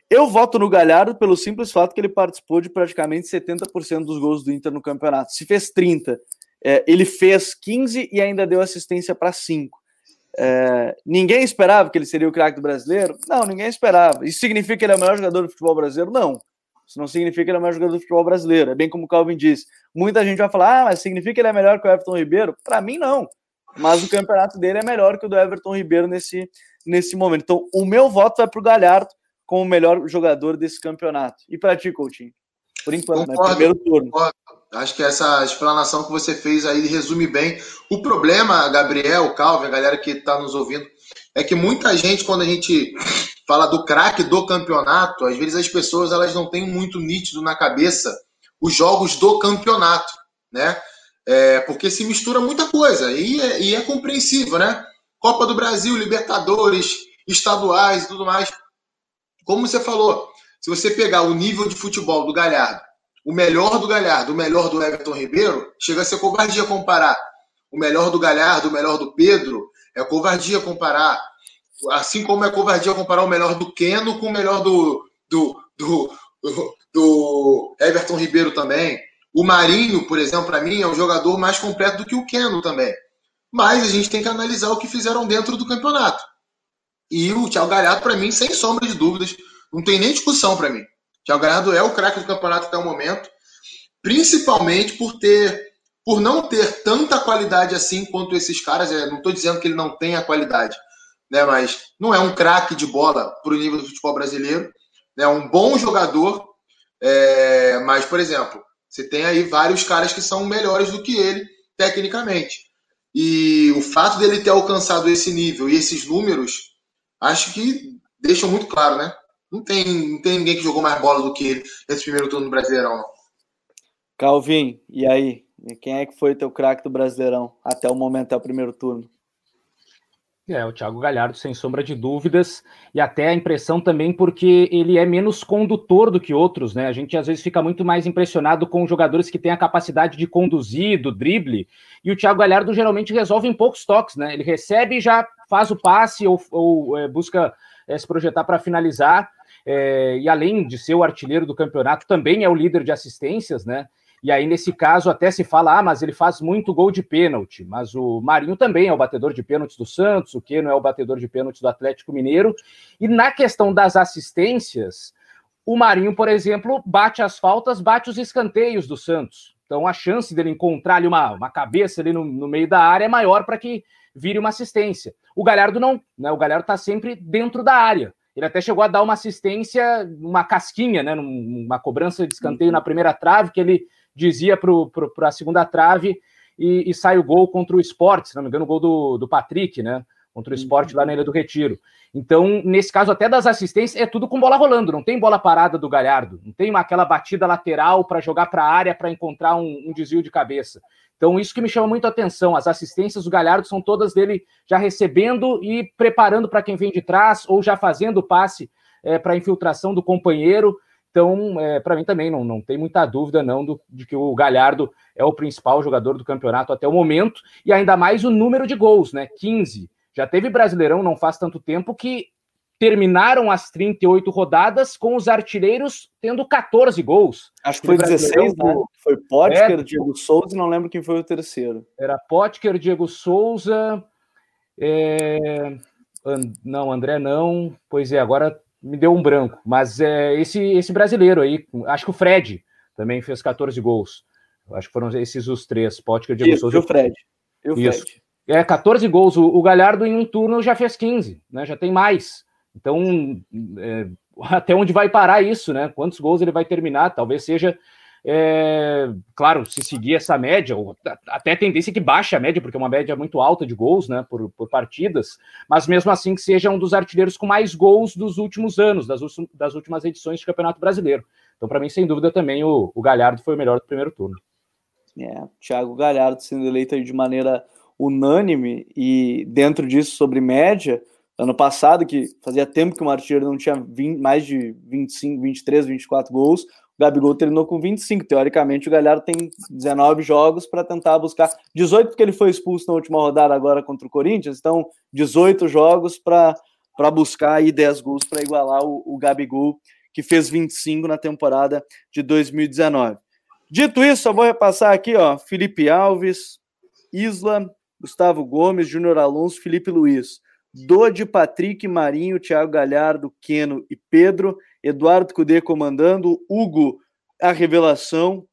[0.09, 4.43] Eu voto no Galhardo pelo simples fato que ele participou de praticamente 70% dos gols
[4.43, 5.32] do Inter no campeonato.
[5.32, 6.20] Se fez 30,
[6.64, 9.78] é, ele fez 15 e ainda deu assistência para 5.
[10.38, 13.18] É, ninguém esperava que ele seria o craque do brasileiro?
[13.28, 14.26] Não, ninguém esperava.
[14.26, 16.11] Isso significa que ele é o melhor jogador do futebol brasileiro?
[16.11, 16.39] Não.
[16.88, 18.72] Isso não significa que ele é o melhor jogador do futebol brasileiro.
[18.72, 19.66] É bem como o Calvin disse.
[19.95, 22.55] Muita gente vai falar, ah, mas significa que ele é melhor que o Everton Ribeiro?
[22.64, 23.28] Para mim, não.
[23.78, 26.49] Mas o campeonato dele é melhor que o do Everton Ribeiro nesse,
[26.86, 27.43] nesse momento.
[27.43, 29.09] Então, o meu voto vai para o Galhardo
[29.45, 31.43] como o melhor jogador desse campeonato.
[31.49, 32.32] E para ti, Coutinho?
[32.86, 33.36] Por enquanto, né?
[33.36, 33.55] concordo, né?
[33.55, 34.11] primeiro turno.
[34.11, 34.34] Concordo.
[34.74, 37.59] Acho que essa explanação que você fez aí resume bem.
[37.89, 40.86] O problema, Gabriel, Calvin, a galera que está nos ouvindo,
[41.36, 42.93] é que muita gente, quando a gente
[43.47, 47.55] fala do craque do campeonato, às vezes as pessoas elas não têm muito nítido na
[47.55, 48.11] cabeça
[48.59, 50.11] os jogos do campeonato,
[50.51, 50.82] né?
[51.28, 54.86] É, porque se mistura muita coisa e é, e é compreensível, né?
[55.19, 56.91] Copa do Brasil, Libertadores,
[57.28, 58.51] estaduais e tudo mais.
[59.45, 60.30] Como você falou,
[60.61, 62.82] se você pegar o nível de futebol do Galhardo,
[63.26, 67.17] o melhor do Galhardo, o melhor do Everton Ribeiro, chega a ser covardia comparar.
[67.71, 71.21] O melhor do Galhardo, o melhor do Pedro, é covardia comparar.
[71.91, 76.13] Assim como é covardia comparar o melhor do Keno com o melhor do, do, do,
[76.93, 78.99] do Everton Ribeiro também.
[79.34, 82.61] O Marinho, por exemplo, para mim, é um jogador mais completo do que o Keno
[82.61, 82.93] também.
[83.51, 86.23] Mas a gente tem que analisar o que fizeram dentro do campeonato.
[87.09, 89.36] E o Thiago Galhardo, para mim, sem sombra de dúvidas,
[89.71, 90.81] não tem nem discussão para mim.
[90.81, 93.29] O Thiago Galhardo é o craque do campeonato até o momento,
[94.01, 95.73] principalmente por ter
[96.05, 99.75] por não ter tanta qualidade assim quanto esses caras, é, não estou dizendo que ele
[99.75, 100.75] não tem a qualidade,
[101.31, 104.65] né, mas não é um craque de bola para o nível do futebol brasileiro,
[105.17, 106.45] é né, um bom jogador,
[107.01, 108.61] é, mas, por exemplo,
[108.93, 112.59] você tem aí vários caras que são melhores do que ele, tecnicamente.
[113.15, 116.75] E o fato dele ter alcançado esse nível e esses números,
[117.19, 119.11] acho que deixam muito claro, né?
[119.51, 122.45] Não tem, não tem ninguém que jogou mais bola do que ele nesse primeiro turno
[122.45, 123.05] do Brasileirão, não.
[124.15, 125.43] Calvin, e aí?
[125.67, 128.73] E quem é que foi teu craque do Brasileirão até o momento, até o primeiro
[128.73, 129.09] turno?
[130.45, 134.97] É, o Thiago Galhardo, sem sombra de dúvidas, e até a impressão também porque ele
[134.97, 136.87] é menos condutor do que outros, né?
[136.87, 140.27] A gente às vezes fica muito mais impressionado com jogadores que têm a capacidade de
[140.27, 141.65] conduzir, do drible,
[142.03, 144.33] e o Thiago Galhardo geralmente resolve em poucos toques, né?
[144.33, 147.53] Ele recebe e já faz o passe ou, ou é, busca
[147.87, 149.29] é, se projetar para finalizar,
[149.65, 153.65] é, e além de ser o artilheiro do campeonato, também é o líder de assistências,
[153.65, 153.87] né?
[154.24, 157.65] E aí, nesse caso, até se fala, ah, mas ele faz muito gol de pênalti.
[157.65, 160.80] Mas o Marinho também é o batedor de pênaltis do Santos, o Keno é o
[160.80, 162.55] batedor de pênaltis do Atlético Mineiro.
[163.01, 165.13] E na questão das assistências,
[165.65, 169.57] o Marinho, por exemplo, bate as faltas, bate os escanteios do Santos.
[169.65, 173.05] Então a chance dele encontrar ali uma, uma cabeça ali no, no meio da área
[173.05, 173.84] é maior para que
[174.15, 175.13] vire uma assistência.
[175.36, 176.32] O Galhardo não, né?
[176.32, 178.13] O Galhardo está sempre dentro da área.
[178.36, 181.13] Ele até chegou a dar uma assistência, uma casquinha, né?
[181.13, 183.86] Uma cobrança de escanteio na primeira trave, que ele
[184.16, 186.20] dizia para a segunda trave
[186.57, 189.18] e, e, sai o gol contra o esporte, se não me engano, o gol do,
[189.18, 190.05] do Patrick, né?
[190.34, 191.80] Contra o esporte lá na Ilha do Retiro.
[192.14, 195.80] Então, nesse caso, até das assistências, é tudo com bola rolando, não tem bola parada
[195.80, 199.86] do Galhardo, não tem aquela batida lateral para jogar para a área para encontrar um,
[199.88, 200.80] um, desvio de cabeça.
[201.18, 202.55] Então, isso que me chama muito a atenção.
[202.55, 207.01] As assistências do Galhardo são todas dele já recebendo e preparando para quem vem de
[207.01, 208.70] trás, ou já fazendo o passe
[209.03, 210.78] é, para a infiltração do companheiro.
[211.14, 214.34] Então, é, para mim também não, não tem muita dúvida não do, de que o
[214.34, 218.66] Galhardo é o principal jogador do campeonato até o momento, e ainda mais o número
[218.66, 219.28] de gols, né?
[219.38, 219.88] 15.
[220.11, 222.30] Já teve Brasileirão não faz tanto tempo que
[222.80, 227.51] terminaram as 38 rodadas com os artilheiros tendo 14 gols.
[227.64, 228.76] Acho que foi 16, né?
[228.97, 231.86] Foi Potker, é, Diego Souza e não lembro quem foi o terceiro.
[231.95, 234.03] Era Potker, Diego Souza,
[234.80, 235.78] é...
[236.66, 237.76] não, André não.
[237.88, 242.11] Pois é, agora me deu um branco, mas é, esse, esse brasileiro aí, acho que
[242.11, 242.63] o Fred
[242.97, 244.25] também fez 14 gols.
[244.73, 246.77] Acho que foram esses os três, Potker, Diego Isso, Souza.
[246.77, 247.13] E o Fred.
[247.63, 248.01] E o Isso.
[248.01, 248.21] Fred.
[248.47, 249.38] É, 14 gols.
[249.38, 251.65] O, o, Galhardo em um turno já fez 15, né?
[251.65, 252.43] Já tem mais.
[252.75, 253.41] Então,
[253.77, 254.07] é,
[254.43, 255.89] até onde vai parar isso, né?
[255.89, 257.11] Quantos gols ele vai terminar?
[257.11, 257.77] Talvez seja
[258.26, 260.95] é, claro, se seguir essa média, ou
[261.28, 264.07] até a tendência que baixe a média, porque é uma média muito alta de gols
[264.07, 265.38] né, por, por partidas,
[265.69, 269.19] mas mesmo assim que seja um dos artilheiros com mais gols dos últimos anos, das,
[269.53, 271.26] das últimas edições de Campeonato Brasileiro.
[271.57, 274.36] Então, para mim, sem dúvida, também o, o, Galhardo foi o melhor do primeiro turno.
[275.19, 277.63] É, Thiago Galhardo sendo eleito de maneira
[277.99, 281.01] unânime e dentro disso sobre média,
[281.38, 285.86] ano passado, que fazia tempo que o artilheiro não tinha 20, mais de 25, 23,
[285.86, 286.65] 24 gols,
[287.03, 288.25] Gabigol terminou com 25.
[288.25, 292.93] Teoricamente, o Galhardo tem 19 jogos para tentar buscar 18, porque ele foi expulso na
[292.93, 294.59] última rodada agora contra o Corinthians.
[294.59, 296.55] Então, 18 jogos para
[297.11, 299.79] buscar aí 10 gols para igualar o, o Gabigol,
[300.13, 303.17] que fez 25 na temporada de 2019.
[303.69, 305.37] Dito isso, só vou repassar aqui, ó.
[305.37, 306.59] Felipe Alves,
[307.11, 310.41] Isla, Gustavo Gomes, Júnior Alonso, Felipe Luiz.
[310.73, 314.57] Dodi, Patrick, Marinho, Thiago Galhardo, Queno e Pedro.
[314.84, 316.99] Eduardo Cudê comandando, Hugo
[317.41, 318.45] a revelação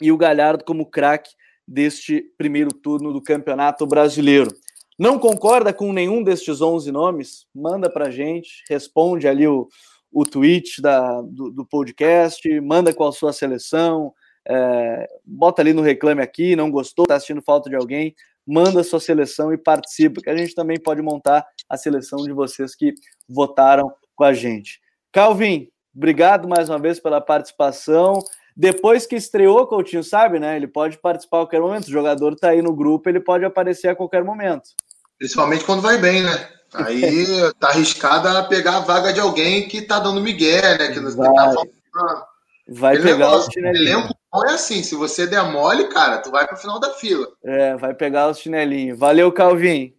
[0.00, 1.30] e o Galhardo como craque
[1.66, 4.50] deste primeiro turno do Campeonato Brasileiro.
[4.98, 7.46] Não concorda com nenhum destes 11 nomes?
[7.54, 9.68] Manda para gente, responde ali o,
[10.10, 14.12] o tweet da, do, do podcast, manda com a sua seleção,
[14.48, 18.14] é, bota ali no Reclame Aqui, não gostou, está assistindo falta de alguém,
[18.46, 22.32] manda a sua seleção e participa, que a gente também pode montar a seleção de
[22.32, 22.94] vocês que
[23.28, 24.80] votaram com a gente.
[25.16, 28.18] Calvin, obrigado mais uma vez pela participação.
[28.54, 30.56] Depois que estreou, Coutinho sabe, né?
[30.56, 31.86] Ele pode participar a qualquer momento.
[31.86, 34.68] O jogador está aí no grupo, ele pode aparecer a qualquer momento.
[35.16, 36.48] Principalmente quando vai bem, né?
[36.74, 37.24] Aí
[37.58, 40.88] tá arriscado a pegar a vaga de alguém que tá dando migué, né?
[40.92, 42.26] Que, vai, tá
[42.68, 43.88] vai pegar negócio, o chinelinho.
[43.88, 47.26] Elenco bom é assim, se você der mole, cara, tu vai pro final da fila.
[47.42, 48.94] É, vai pegar o chinelinho.
[48.94, 49.94] Valeu, Calvin.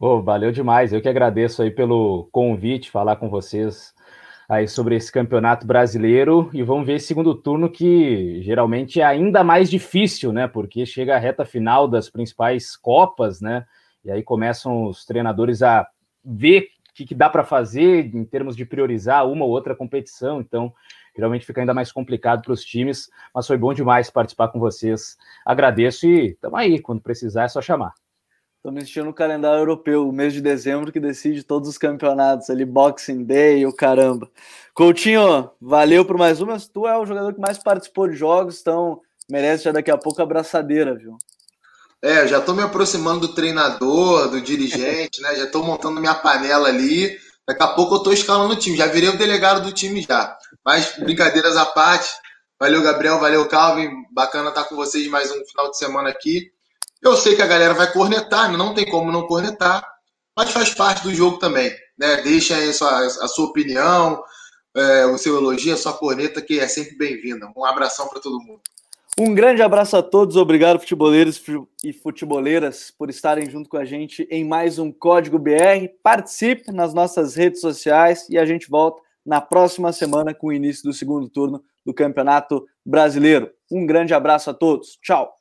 [0.00, 0.92] Oh, valeu demais.
[0.92, 3.94] Eu que agradeço aí pelo convite, falar com vocês
[4.48, 9.42] aí sobre esse campeonato brasileiro e vamos ver esse segundo turno que geralmente é ainda
[9.42, 10.46] mais difícil, né?
[10.46, 13.66] Porque chega a reta final das principais copas, né?
[14.04, 15.86] E aí começam os treinadores a
[16.24, 20.40] ver o que, que dá para fazer em termos de priorizar uma ou outra competição.
[20.40, 20.72] Então,
[21.14, 25.16] geralmente fica ainda mais complicado para os times, mas foi bom demais participar com vocês.
[25.44, 26.80] Agradeço e estamos aí.
[26.80, 28.05] Quando precisar, é só chamar.
[28.66, 32.50] Estou me assistindo no calendário europeu, o mês de dezembro que decide todos os campeonatos
[32.50, 34.28] ali, Boxing Day, o caramba.
[34.74, 36.58] Coutinho, valeu por mais uma.
[36.58, 39.00] Tu é o jogador que mais participou de jogos, então
[39.30, 41.16] merece já daqui a pouco a abraçadeira, viu?
[42.02, 45.36] É, já estou me aproximando do treinador, do dirigente, né?
[45.36, 47.16] Já estou montando minha panela ali.
[47.46, 48.76] Daqui a pouco eu estou escalando o time.
[48.76, 50.36] Já virei o delegado do time já.
[50.64, 52.10] Mas brincadeiras à parte.
[52.58, 53.20] Valeu, Gabriel.
[53.20, 53.90] Valeu, Calvin.
[54.10, 56.50] Bacana estar com vocês mais um final de semana aqui.
[57.02, 59.86] Eu sei que a galera vai cornetar, não tem como não cornetar,
[60.36, 61.70] mas faz parte do jogo também.
[61.98, 62.22] Né?
[62.22, 64.22] Deixa a sua, a sua opinião,
[64.74, 67.50] é, o seu elogio, a sua corneta, que é sempre bem-vinda.
[67.56, 68.60] Um abração para todo mundo.
[69.18, 71.42] Um grande abraço a todos, obrigado futeboleiros
[71.82, 75.88] e futeboleiras por estarem junto com a gente em mais um Código BR.
[76.02, 80.84] Participe nas nossas redes sociais e a gente volta na próxima semana com o início
[80.84, 83.50] do segundo turno do Campeonato Brasileiro.
[83.72, 84.98] Um grande abraço a todos.
[85.02, 85.35] Tchau.